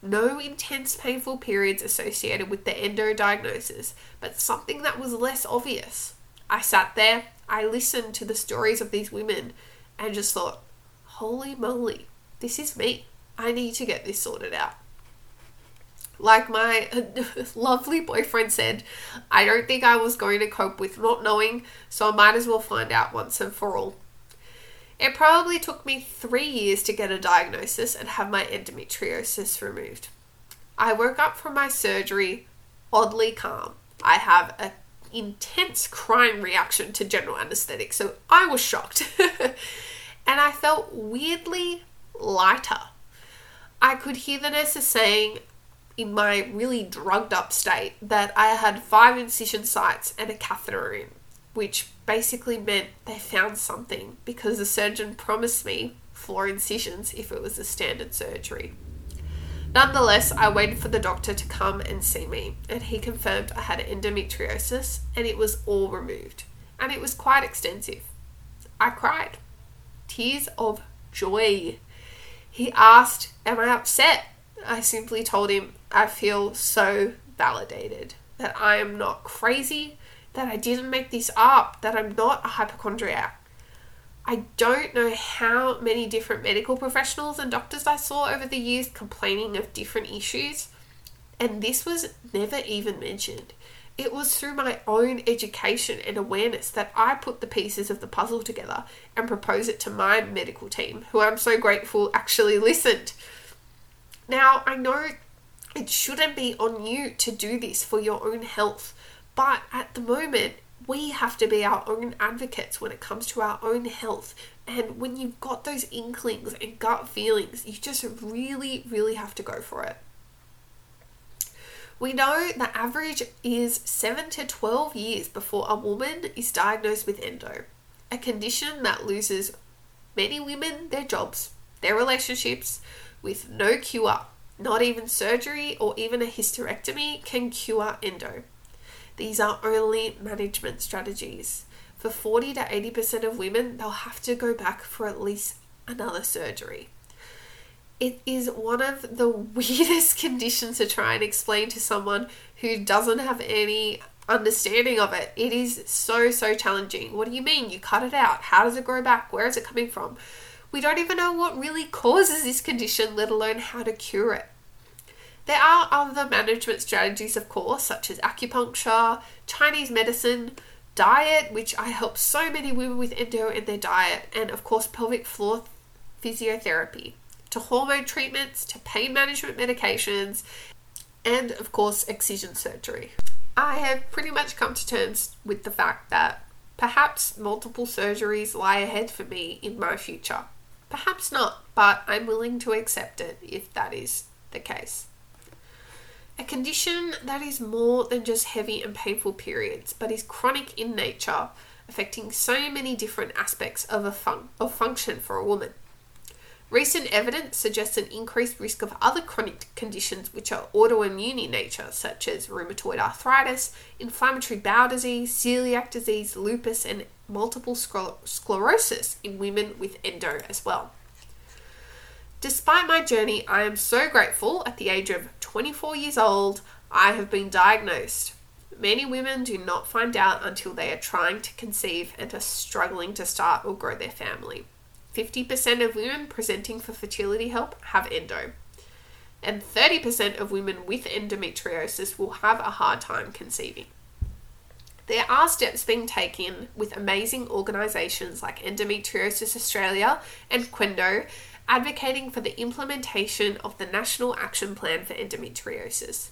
No 0.02 0.40
intense 0.40 0.98
painful 0.98 1.38
periods 1.38 1.82
associated 1.82 2.50
with 2.50 2.66
the 2.66 2.78
endo 2.78 3.14
diagnosis, 3.14 3.96
but 4.20 4.42
something 4.42 4.82
that 4.82 5.00
was 5.00 5.14
less 5.14 5.46
obvious. 5.46 6.16
I 6.50 6.60
sat 6.60 6.96
there, 6.96 7.28
I 7.48 7.66
listened 7.66 8.14
to 8.16 8.26
the 8.26 8.36
stories 8.36 8.82
of 8.82 8.92
these 8.92 9.10
women, 9.10 9.54
and 9.98 10.14
just 10.14 10.34
thought, 10.34 10.64
holy 11.06 11.56
moly, 11.56 12.08
this 12.42 12.60
is 12.60 12.76
me. 12.76 13.06
I 13.38 13.54
need 13.54 13.76
to 13.76 13.86
get 13.86 14.04
this 14.04 14.20
sorted 14.20 14.54
out. 14.54 14.76
Like 16.20 16.50
my 16.50 16.90
lovely 17.56 18.02
boyfriend 18.02 18.52
said, 18.52 18.84
I 19.32 19.46
don't 19.46 19.66
think 19.66 19.84
I 19.84 19.96
was 19.96 20.18
going 20.18 20.42
to 20.42 20.48
cope 20.48 20.80
with 20.80 21.00
not 21.00 21.24
knowing, 21.24 21.64
so 21.90 22.12
I 22.12 22.16
might 22.16 22.36
as 22.36 22.46
well 22.46 22.60
find 22.60 22.92
out 22.92 23.14
once 23.14 23.40
and 23.40 23.54
for 23.54 23.78
all. 23.78 23.96
It 25.00 25.16
probably 25.16 25.60
took 25.60 25.86
me 25.86 26.02
three 26.02 26.48
years 26.48 26.84
to 26.84 26.94
get 26.94 27.10
a 27.10 27.18
diagnosis 27.18 27.96
and 27.96 28.10
have 28.10 28.30
my 28.30 28.44
endometriosis 28.44 29.62
removed. 29.62 30.10
I 30.78 30.92
woke 30.92 31.20
up 31.20 31.38
from 31.38 31.54
my 31.54 31.70
surgery 31.70 32.48
oddly 32.92 33.32
calm. 33.32 33.74
I 34.04 34.16
have 34.16 34.56
an 34.60 34.72
intense 35.14 35.88
crying 35.88 36.42
reaction 36.42 36.92
to 36.94 37.06
general 37.06 37.38
anesthetic, 37.38 37.94
so 37.94 38.14
I 38.30 38.46
was 38.48 38.62
shocked. 38.62 39.10
and 39.20 40.42
I 40.42 40.52
felt 40.52 40.94
weirdly 40.94 41.84
lighter. 42.20 42.82
I 43.82 43.96
could 43.96 44.18
hear 44.18 44.40
the 44.40 44.50
nurses 44.50 44.86
saying, 44.86 45.40
in 46.00 46.14
my 46.14 46.50
really 46.54 46.84
drugged 46.84 47.34
up 47.34 47.52
state, 47.52 47.94
that 48.02 48.32
I 48.38 48.48
had 48.48 48.82
five 48.82 49.18
incision 49.18 49.66
sites 49.66 50.14
and 50.18 50.30
a 50.30 50.36
catheter 50.36 50.94
in 50.94 51.10
which 51.54 51.88
basically 52.06 52.58
meant 52.58 52.88
they 53.04 53.20
found 53.20 53.58
something 53.58 54.16
because 54.24 54.58
the 54.58 54.66
surgeon 54.66 55.14
promised 55.16 55.66
me 55.66 55.98
four 56.14 56.48
incisions 56.48 57.14
if 57.14 57.34
it 57.34 57.42
was 57.42 57.58
a 57.58 57.66
standard 57.66 58.14
surgery. 58.14 58.74
Nonetheless, 59.74 60.32
I 60.32 60.50
waited 60.50 60.80
for 60.80 60.88
the 60.88 61.00
doctor 61.00 61.34
to 61.34 61.48
come 61.48 61.82
and 61.82 62.04
see 62.04 62.26
me, 62.26 62.56
and 62.70 62.84
he 62.84 62.98
confirmed 62.98 63.52
I 63.58 63.62
had 63.62 63.80
endometriosis 63.80 65.00
and 65.18 65.28
it 65.28 65.38
was 65.38 65.62
all 65.66 65.90
removed, 65.90 66.46
and 66.80 66.94
it 66.94 67.02
was 67.02 67.14
quite 67.14 67.44
extensive. 67.44 68.04
I 68.80 68.92
cried. 68.92 69.38
Tears 70.08 70.48
of 70.58 70.82
joy. 71.12 71.78
He 72.50 72.72
asked, 72.72 73.34
Am 73.46 73.60
I 73.60 73.68
upset? 73.68 74.24
I 74.66 74.82
simply 74.82 75.24
told 75.24 75.50
him 75.50 75.74
I 75.92 76.08
feel 76.08 76.54
so 76.54 77.14
validated, 77.38 78.16
that 78.38 78.56
I 78.60 78.78
am 78.78 78.98
not 78.98 79.24
crazy, 79.24 79.98
that 80.34 80.48
I 80.48 80.58
didn't 80.58 80.90
make 80.90 81.12
this 81.12 81.32
up, 81.36 81.82
that 81.82 81.96
I'm 81.96 82.16
not 82.16 82.46
a 82.46 82.50
hypochondriac. 82.50 83.44
I 84.26 84.44
don't 84.58 84.94
know 84.94 85.14
how 85.16 85.80
many 85.80 86.06
different 86.08 86.44
medical 86.44 86.78
professionals 86.78 87.40
and 87.40 87.50
doctors 87.50 87.88
I 87.88 87.96
saw 87.96 88.30
over 88.30 88.46
the 88.46 88.58
years 88.58 88.90
complaining 88.90 89.58
of 89.58 89.74
different 89.74 90.12
issues, 90.12 90.68
and 91.40 91.62
this 91.62 91.86
was 91.86 92.14
never 92.34 92.60
even 92.60 93.00
mentioned. 93.00 93.54
It 93.98 94.14
was 94.14 94.38
through 94.38 94.54
my 94.54 94.80
own 94.88 95.22
education 95.28 96.00
and 96.06 96.16
awareness 96.16 96.70
that 96.72 96.92
I 96.96 97.16
put 97.16 97.42
the 97.42 97.48
pieces 97.48 97.90
of 97.90 98.00
the 98.00 98.08
puzzle 98.08 98.44
together 98.44 98.86
and 99.18 99.28
proposed 99.28 99.70
it 99.70 99.80
to 99.82 99.90
my 99.90 100.22
medical 100.22 100.70
team, 100.70 101.06
who 101.12 101.22
I'm 101.22 101.38
so 101.38 101.58
grateful 101.60 102.12
actually 102.14 102.58
listened. 102.60 103.14
Now, 104.30 104.62
I 104.68 104.76
know 104.76 105.08
it 105.76 105.90
shouldn't 105.90 106.36
be 106.36 106.54
on 106.60 106.86
you 106.86 107.10
to 107.18 107.32
do 107.32 107.60
this 107.60 107.84
for 107.84 108.00
your 108.00 108.24
own 108.24 108.44
health, 108.44 108.94
but 109.34 109.64
at 109.74 109.96
the 109.96 110.02
moment, 110.02 110.54
we 110.86 111.10
have 111.10 111.36
to 111.40 111.48
be 111.48 111.66
our 111.66 111.84
own 111.88 112.14
advocates 112.20 112.80
when 112.80 112.92
it 112.92 113.00
comes 113.00 113.26
to 113.28 113.42
our 113.42 113.60
own 113.64 113.86
health. 113.86 114.36
And 114.68 115.00
when 115.02 115.18
you've 115.18 115.40
got 115.40 115.64
those 115.64 115.88
inklings 115.90 116.54
and 116.62 116.78
gut 116.78 117.10
feelings, 117.10 117.66
you 117.66 117.74
just 117.74 118.06
really, 118.22 118.86
really 118.88 119.16
have 119.16 119.34
to 119.36 119.44
go 119.44 119.62
for 119.62 119.84
it. 119.84 119.98
We 122.00 122.14
know 122.14 122.52
the 122.56 122.76
average 122.78 123.24
is 123.44 123.82
7 123.84 124.30
to 124.30 124.46
12 124.46 124.96
years 124.96 125.28
before 125.28 125.66
a 125.68 125.76
woman 125.76 126.26
is 126.36 126.52
diagnosed 126.52 127.08
with 127.08 127.20
endo, 127.20 127.64
a 128.12 128.18
condition 128.20 128.84
that 128.84 129.08
loses 129.08 129.58
many 130.16 130.40
women 130.40 130.90
their 130.90 131.04
jobs, 131.04 131.52
their 131.82 131.96
relationships, 131.96 132.80
with 133.22 133.50
no 133.50 133.78
cure. 133.78 134.22
Not 134.58 134.82
even 134.82 135.08
surgery 135.08 135.78
or 135.78 135.94
even 135.98 136.22
a 136.22 136.26
hysterectomy 136.26 137.24
can 137.24 137.50
cure 137.50 137.98
endo. 138.04 138.44
These 139.16 139.40
are 139.40 139.60
only 139.64 140.18
management 140.22 140.82
strategies. 140.82 141.66
For 141.98 142.10
40 142.10 142.54
to 142.54 142.62
80% 142.62 143.24
of 143.24 143.38
women, 143.38 143.78
they'll 143.78 143.90
have 143.90 144.22
to 144.24 144.36
go 144.36 144.54
back 144.54 144.84
for 144.84 145.08
at 145.08 145.22
least 145.22 145.56
another 145.88 146.24
surgery. 146.24 146.90
It 148.00 148.22
is 148.26 148.50
one 148.50 148.82
of 148.82 149.18
the 149.18 149.28
weirdest 149.30 150.18
conditions 150.18 150.78
to 150.78 150.88
try 150.88 151.16
and 151.16 151.24
explain 151.24 151.68
to 151.70 151.80
someone 151.80 152.28
who 152.62 152.84
doesn't 152.84 153.20
have 153.20 153.42
any 153.42 154.02
understanding 154.30 155.00
of 155.00 155.12
it. 155.12 155.34
It 155.36 155.52
is 155.52 155.84
so, 155.86 156.32
so 156.32 156.54
challenging. 156.54 157.18
What 157.18 157.28
do 157.28 157.36
you 157.36 157.42
mean? 157.42 157.70
You 157.70 157.80
cut 157.80 158.04
it 158.04 158.14
out. 158.14 158.44
How 158.44 158.64
does 158.64 158.78
it 158.78 158.86
grow 158.86 159.02
back? 159.02 159.34
Where 159.34 159.48
is 159.48 159.58
it 159.58 159.66
coming 159.66 159.90
from? 159.90 160.16
We 160.72 160.82
don't 160.82 161.00
even 161.00 161.18
know 161.18 161.34
what 161.34 161.58
really 161.58 161.86
causes 161.86 162.44
this 162.44 162.62
condition, 162.62 163.16
let 163.16 163.32
alone 163.32 163.60
how 163.60 163.84
to 163.84 163.92
cure 163.92 164.34
it. 164.34 164.46
There 165.46 165.60
are 165.60 165.88
other 165.92 166.30
management 166.30 166.82
strategies, 166.82 167.36
of 167.36 167.50
course, 167.50 167.82
such 167.84 168.12
as 168.12 168.20
acupuncture, 168.20 169.22
Chinese 169.48 169.90
medicine, 169.90 170.52
diet, 170.94 171.52
which 171.52 171.76
I 171.80 171.88
help 171.88 172.20
so 172.20 172.52
many 172.52 172.72
women 172.72 173.00
with 173.00 173.14
endo 173.18 173.50
in 173.50 173.66
their 173.66 173.78
diet, 173.78 174.28
and 174.36 174.52
of 174.52 174.64
course, 174.64 174.86
pelvic 174.86 175.26
floor 175.26 175.64
physiotherapy, 176.24 177.14
to 177.50 177.60
hormone 177.60 178.06
treatments, 178.06 178.64
to 178.66 178.80
pain 178.80 179.12
management 179.12 179.58
medications, 179.58 180.44
and 181.26 181.52
of 181.54 181.72
course, 181.72 182.08
excision 182.08 182.54
surgery. 182.54 183.14
I 183.58 183.80
have 183.80 184.12
pretty 184.12 184.30
much 184.30 184.56
come 184.56 184.76
to 184.76 184.86
terms 184.86 185.36
with 185.44 185.64
the 185.64 185.72
fact 185.72 186.12
that 186.12 186.46
perhaps 186.78 187.38
multiple 187.38 187.88
surgeries 187.88 188.54
lie 188.54 188.78
ahead 188.78 189.10
for 189.10 189.24
me 189.24 189.60
in 189.64 189.80
my 189.80 189.98
future. 189.98 190.46
Perhaps 190.90 191.32
not, 191.32 191.64
but 191.76 192.04
I'm 192.08 192.26
willing 192.26 192.60
to 192.60 192.74
accept 192.74 193.22
it 193.22 193.38
if 193.42 193.72
that 193.74 193.94
is 193.94 194.26
the 194.52 194.60
case. 194.60 195.06
A 196.40 196.44
condition 196.44 197.16
that 197.24 197.42
is 197.42 197.60
more 197.60 198.06
than 198.06 198.24
just 198.24 198.46
heavy 198.46 198.82
and 198.82 198.96
painful 198.96 199.34
periods, 199.34 199.94
but 199.94 200.12
is 200.12 200.24
chronic 200.24 200.80
in 200.80 200.96
nature, 200.96 201.50
affecting 201.88 202.32
so 202.32 202.72
many 202.72 202.96
different 202.96 203.34
aspects 203.36 203.86
of 203.86 204.06
a 204.06 204.12
fun- 204.12 204.50
of 204.60 204.74
function 204.74 205.20
for 205.20 205.36
a 205.36 205.44
woman. 205.44 205.74
Recent 206.70 207.08
evidence 207.12 207.58
suggests 207.58 207.98
an 207.98 208.06
increased 208.12 208.60
risk 208.60 208.84
of 208.84 208.96
other 209.02 209.22
chronic 209.22 209.66
conditions 209.76 210.32
which 210.34 210.52
are 210.52 210.68
autoimmune 210.74 211.44
in 211.44 211.50
nature, 211.50 211.88
such 211.90 212.28
as 212.28 212.48
rheumatoid 212.48 213.00
arthritis, 213.00 213.74
inflammatory 214.00 214.60
bowel 214.60 214.88
disease, 214.88 215.34
celiac 215.34 215.90
disease, 215.90 216.36
lupus, 216.36 216.86
and 216.86 217.06
multiple 217.28 217.74
sclerosis 217.74 219.18
in 219.24 219.40
women 219.40 219.74
with 219.80 219.98
endo 220.04 220.40
as 220.48 220.64
well. 220.64 220.92
Despite 222.40 222.88
my 222.88 223.04
journey, 223.04 223.48
I 223.48 223.64
am 223.64 223.76
so 223.76 224.08
grateful 224.08 224.64
at 224.68 224.78
the 224.78 224.90
age 224.90 225.10
of 225.10 225.28
24 225.40 225.96
years 225.96 226.18
old, 226.18 226.62
I 226.92 227.14
have 227.14 227.32
been 227.32 227.50
diagnosed. 227.50 228.34
Many 228.78 229.06
women 229.06 229.44
do 229.44 229.58
not 229.58 229.88
find 229.88 230.16
out 230.16 230.46
until 230.46 230.74
they 230.74 230.94
are 230.94 230.98
trying 230.98 231.42
to 231.42 231.54
conceive 231.56 232.14
and 232.18 232.34
are 232.34 232.40
struggling 232.40 233.14
to 233.16 233.26
start 233.26 233.66
or 233.66 233.76
grow 233.76 233.96
their 233.96 234.12
family. 234.12 234.66
50% 235.20 235.84
of 235.84 235.96
women 235.96 236.28
presenting 236.28 236.80
for 236.80 236.94
fertility 236.94 237.50
help 237.50 237.76
have 237.88 238.10
endo, 238.10 238.54
and 239.44 239.62
30% 239.62 240.40
of 240.40 240.50
women 240.50 240.86
with 240.86 241.04
endometriosis 241.04 242.18
will 242.18 242.32
have 242.32 242.62
a 242.62 242.76
hard 242.80 243.02
time 243.02 243.34
conceiving. 243.34 243.88
There 245.08 245.30
are 245.30 245.50
steps 245.50 245.84
being 245.84 246.08
taken 246.08 246.70
with 246.74 246.96
amazing 246.96 247.50
organisations 247.50 248.42
like 248.42 248.64
Endometriosis 248.64 249.58
Australia 249.58 250.22
and 250.50 250.72
QENDO 250.72 251.26
advocating 251.68 252.32
for 252.32 252.40
the 252.40 252.58
implementation 252.58 253.58
of 253.58 253.78
the 253.78 253.88
National 253.88 254.36
Action 254.38 254.74
Plan 254.74 255.04
for 255.04 255.16
Endometriosis 255.16 256.30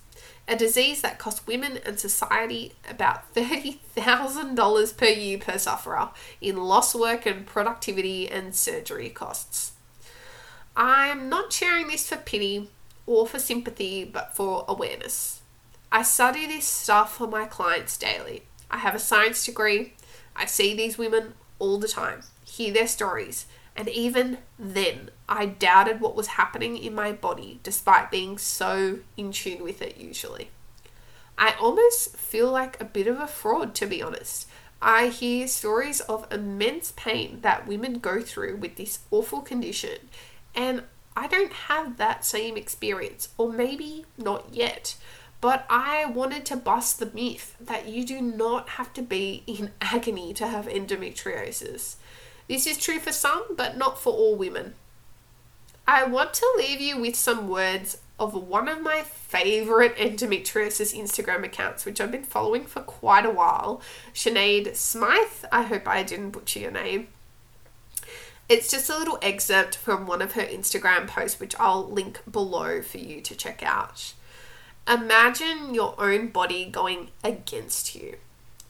a 0.48 0.56
disease 0.56 1.02
that 1.02 1.20
costs 1.20 1.46
women 1.46 1.80
and 1.86 2.00
society 2.00 2.74
about 2.90 3.34
$30,000 3.34 4.98
per 4.98 5.06
year 5.06 5.38
per 5.38 5.58
sufferer 5.58 6.10
in 6.40 6.58
lost 6.58 6.96
work 6.96 7.26
and 7.26 7.46
productivity 7.46 8.30
and 8.30 8.56
surgery 8.56 9.10
costs. 9.10 9.74
I 10.76 11.08
am 11.08 11.28
not 11.28 11.52
sharing 11.52 11.88
this 11.88 12.08
for 12.08 12.18
pity 12.18 12.70
or 13.06 13.28
for 13.28 13.40
sympathy, 13.40 14.06
but 14.06 14.36
for 14.36 14.64
awareness. 14.68 15.42
I 15.92 16.04
study 16.04 16.46
this 16.46 16.66
stuff 16.66 17.18
for 17.18 17.28
my 17.28 17.46
clients 17.46 17.98
daily. 17.98 18.44
I 18.70 18.78
have 18.78 18.96
a 18.96 19.00
science 19.00 19.46
degree. 19.46 19.94
I 20.36 20.46
see 20.46 20.76
these 20.76 20.98
women 20.98 21.34
all 21.60 21.78
the 21.80 21.88
time, 21.88 22.22
hear 22.46 22.72
their 22.72 22.88
stories, 22.88 23.48
and 23.78 23.88
even 23.90 24.40
then, 24.58 25.12
I 25.30 25.46
doubted 25.46 26.02
what 26.02 26.16
was 26.16 26.28
happening 26.28 26.78
in 26.78 26.96
my 26.96 27.12
body 27.12 27.60
despite 27.62 28.10
being 28.10 28.40
so 28.40 29.00
in 29.16 29.32
tune 29.32 29.64
with 29.64 29.82
it 29.84 29.98
usually. 29.98 30.50
I 31.38 31.54
almost 31.62 32.18
feel 32.18 32.52
like 32.52 32.82
a 32.82 32.86
bit 32.86 33.06
of 33.06 33.20
a 33.20 33.28
fraud, 33.28 33.76
to 33.76 33.86
be 33.86 34.02
honest. 34.02 34.48
I 34.82 35.08
hear 35.08 35.48
stories 35.48 36.02
of 36.02 36.32
immense 36.32 36.92
pain 36.96 37.40
that 37.42 37.68
women 37.68 38.00
go 38.00 38.22
through 38.22 38.58
with 38.58 38.76
this 38.76 39.00
awful 39.12 39.42
condition, 39.42 40.10
and 40.56 40.84
I 41.16 41.28
don't 41.28 41.54
have 41.54 41.98
that 41.98 42.26
same 42.26 42.58
experience, 42.58 43.30
or 43.38 43.52
maybe 43.52 44.06
not 44.18 44.54
yet. 44.54 44.96
But 45.40 45.68
I 45.70 46.06
wanted 46.06 46.46
to 46.48 46.56
bust 46.56 47.00
the 47.00 47.12
myth 47.14 47.56
that 47.60 47.88
you 47.88 48.04
do 48.04 48.22
not 48.22 48.70
have 48.70 48.92
to 48.94 49.04
be 49.04 49.44
in 49.46 49.72
agony 49.82 50.34
to 50.34 50.48
have 50.48 50.66
endometriosis. 50.66 51.98
This 52.48 52.66
is 52.66 52.78
true 52.78 53.00
for 53.00 53.12
some, 53.12 53.44
but 53.56 53.78
not 53.78 54.00
for 54.00 54.14
all 54.14 54.36
women. 54.36 54.76
I 55.88 56.04
want 56.06 56.34
to 56.36 56.54
leave 56.58 56.82
you 56.82 57.00
with 57.00 57.16
some 57.16 57.48
words 57.48 58.00
of 58.20 58.34
one 58.34 58.68
of 58.68 58.82
my 58.82 59.04
favorite 59.04 59.96
endometriosis 59.98 60.98
Instagram 60.98 61.44
accounts, 61.44 61.86
which 61.86 62.02
I've 62.02 62.12
been 62.12 62.24
following 62.24 62.66
for 62.66 62.82
quite 62.82 63.26
a 63.26 63.32
while. 63.32 63.82
Sinead 64.14 64.76
Smythe, 64.76 65.46
I 65.52 65.64
hope 65.64 65.88
I 65.88 66.04
didn't 66.04 66.32
butcher 66.32 66.60
your 66.60 66.72
name. 66.72 67.10
It's 68.50 68.72
just 68.72 68.90
a 68.90 68.98
little 68.98 69.20
excerpt 69.22 69.76
from 69.76 70.08
one 70.08 70.22
of 70.22 70.34
her 70.34 70.42
Instagram 70.42 71.08
posts, 71.08 71.40
which 71.40 71.56
I'll 71.60 71.88
link 71.88 72.22
below 72.30 72.82
for 72.82 72.98
you 72.98 73.22
to 73.22 73.36
check 73.36 73.62
out. 73.62 74.14
Imagine 74.88 75.74
your 75.74 75.96
own 75.98 76.30
body 76.30 76.66
going 76.66 77.12
against 77.24 77.94
you. 77.94 78.16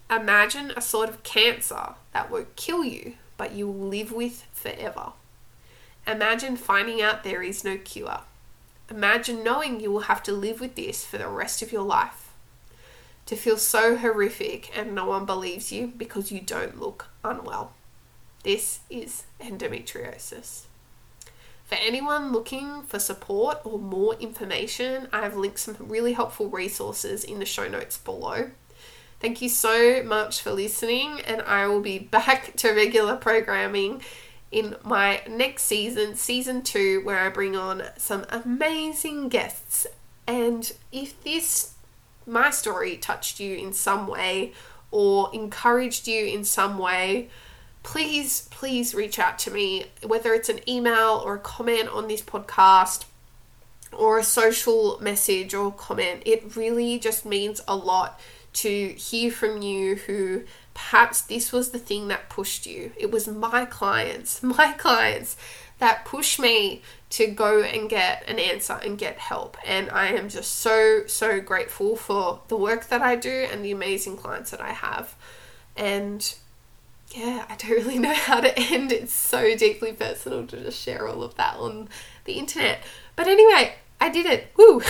Imagine 0.09 0.71
a 0.75 0.81
sort 0.81 1.09
of 1.09 1.21
cancer 1.21 1.93
that 2.11 2.31
won't 2.31 2.55
kill 2.55 2.83
you, 2.83 3.13
but 3.37 3.53
you 3.53 3.67
will 3.67 3.87
live 3.87 4.11
with 4.11 4.45
forever. 4.51 5.13
Imagine 6.05 6.57
finding 6.57 7.01
out 7.01 7.23
there 7.23 7.41
is 7.43 7.63
no 7.63 7.77
cure. 7.77 8.21
Imagine 8.89 9.43
knowing 9.43 9.79
you 9.79 9.91
will 9.91 10.01
have 10.01 10.23
to 10.23 10.31
live 10.31 10.59
with 10.59 10.75
this 10.75 11.05
for 11.05 11.17
the 11.17 11.27
rest 11.27 11.61
of 11.61 11.71
your 11.71 11.83
life. 11.83 12.33
To 13.25 13.35
feel 13.35 13.57
so 13.57 13.97
horrific 13.97 14.75
and 14.77 14.95
no 14.95 15.05
one 15.05 15.25
believes 15.25 15.71
you 15.71 15.87
because 15.97 16.31
you 16.31 16.39
don't 16.39 16.79
look 16.79 17.07
unwell. 17.23 17.73
This 18.43 18.79
is 18.89 19.25
endometriosis. 19.41 20.63
For 21.65 21.75
anyone 21.75 22.31
looking 22.31 22.83
for 22.83 22.97
support 22.97 23.59
or 23.65 23.77
more 23.77 24.15
information, 24.15 25.09
I 25.11 25.23
have 25.23 25.35
linked 25.35 25.59
some 25.59 25.75
really 25.79 26.13
helpful 26.13 26.49
resources 26.49 27.25
in 27.25 27.39
the 27.39 27.45
show 27.45 27.67
notes 27.67 27.97
below. 27.97 28.51
Thank 29.19 29.41
you 29.41 29.49
so 29.49 30.03
much 30.03 30.43
for 30.43 30.51
listening, 30.51 31.21
and 31.21 31.41
I 31.41 31.65
will 31.65 31.81
be 31.81 31.97
back 31.97 32.55
to 32.57 32.71
regular 32.71 33.15
programming 33.15 34.03
in 34.51 34.75
my 34.83 35.21
next 35.27 35.63
season, 35.63 36.15
season 36.15 36.61
two, 36.61 37.03
where 37.03 37.17
I 37.19 37.29
bring 37.29 37.55
on 37.55 37.81
some 37.97 38.25
amazing 38.29 39.29
guests. 39.29 39.87
And 40.27 40.71
if 40.91 41.21
this, 41.23 41.73
my 42.27 42.51
story, 42.51 42.95
touched 42.95 43.39
you 43.39 43.55
in 43.55 43.73
some 43.73 44.05
way 44.05 44.53
or 44.91 45.31
encouraged 45.33 46.07
you 46.07 46.25
in 46.25 46.43
some 46.43 46.77
way, 46.77 47.29
please, 47.81 48.47
please 48.51 48.93
reach 48.93 49.17
out 49.17 49.39
to 49.39 49.51
me, 49.51 49.85
whether 50.05 50.33
it's 50.35 50.49
an 50.49 50.59
email 50.69 51.23
or 51.25 51.35
a 51.35 51.39
comment 51.39 51.89
on 51.89 52.07
this 52.07 52.21
podcast 52.21 53.05
or 53.91 54.19
a 54.19 54.23
social 54.23 54.99
message 55.01 55.55
or 55.55 55.71
comment. 55.71 56.21
It 56.23 56.55
really 56.55 56.99
just 56.99 57.25
means 57.25 57.61
a 57.67 57.75
lot 57.75 58.19
to 58.57 58.89
hear 58.93 59.31
from 59.31 59.61
you 59.61 59.95
who 59.95 60.43
perhaps 60.73 61.21
this 61.21 61.51
was 61.51 61.69
the 61.69 61.79
thing 61.79 62.07
that 62.07 62.29
pushed 62.29 62.65
you. 62.65 62.91
It 62.97 63.11
was 63.11 63.27
my 63.27 63.65
clients, 63.65 64.41
my 64.43 64.73
clients 64.73 65.37
that 65.79 66.05
pushed 66.05 66.39
me 66.39 66.81
to 67.11 67.27
go 67.27 67.61
and 67.61 67.89
get 67.89 68.23
an 68.27 68.39
answer 68.39 68.79
and 68.83 68.97
get 68.97 69.19
help. 69.19 69.57
And 69.65 69.89
I 69.91 70.07
am 70.07 70.27
just 70.27 70.55
so, 70.55 71.05
so 71.05 71.39
grateful 71.39 71.95
for 71.95 72.41
the 72.47 72.57
work 72.57 72.87
that 72.87 73.01
I 73.01 73.15
do 73.15 73.47
and 73.51 73.63
the 73.63 73.71
amazing 73.71 74.17
clients 74.17 74.51
that 74.51 74.61
I 74.61 74.71
have. 74.71 75.15
And 75.75 76.33
yeah, 77.11 77.45
I 77.47 77.55
don't 77.55 77.69
really 77.85 77.99
know 77.99 78.13
how 78.13 78.39
to 78.39 78.57
end. 78.57 78.91
It's 78.91 79.13
so 79.13 79.55
deeply 79.55 79.93
personal 79.93 80.47
to 80.47 80.63
just 80.63 80.81
share 80.81 81.07
all 81.07 81.21
of 81.21 81.35
that 81.35 81.57
on 81.57 81.89
the 82.25 82.33
internet. 82.33 82.79
But 83.15 83.27
anyway, 83.27 83.75
I 84.01 84.09
did 84.09 84.25
it. 84.25 84.47
Woo! 84.57 84.81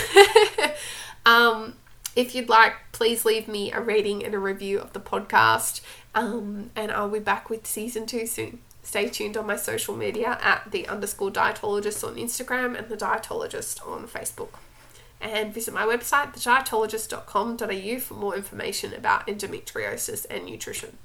um, 1.25 1.75
if 2.17 2.33
you'd 2.33 2.49
like, 2.49 2.73
please 2.93 3.25
leave 3.25 3.47
me 3.47 3.71
a 3.71 3.79
rating 3.79 4.25
and 4.25 4.33
a 4.33 4.39
review 4.39 4.79
of 4.79 4.93
the 4.93 4.99
podcast. 4.99 5.81
Um, 6.15 6.71
and 6.75 6.91
I'll 6.91 7.09
be 7.09 7.19
back 7.19 7.47
with 7.47 7.67
season 7.67 8.07
two 8.07 8.25
soon. 8.25 8.59
Stay 8.81 9.07
tuned 9.07 9.37
on 9.37 9.45
my 9.45 9.55
social 9.55 9.95
media 9.95 10.39
at 10.41 10.71
the 10.71 10.87
underscore 10.87 11.29
dietologist 11.29 12.03
on 12.03 12.15
Instagram 12.15 12.75
and 12.75 12.89
the 12.89 12.97
dietologist 12.97 13.87
on 13.87 14.07
Facebook. 14.07 14.55
And 15.21 15.53
visit 15.53 15.75
my 15.75 15.83
website, 15.83 16.33
thedietologist.com.au, 16.33 17.99
for 17.99 18.13
more 18.15 18.35
information 18.35 18.93
about 18.95 19.27
endometriosis 19.27 20.25
and 20.27 20.45
nutrition. 20.45 20.97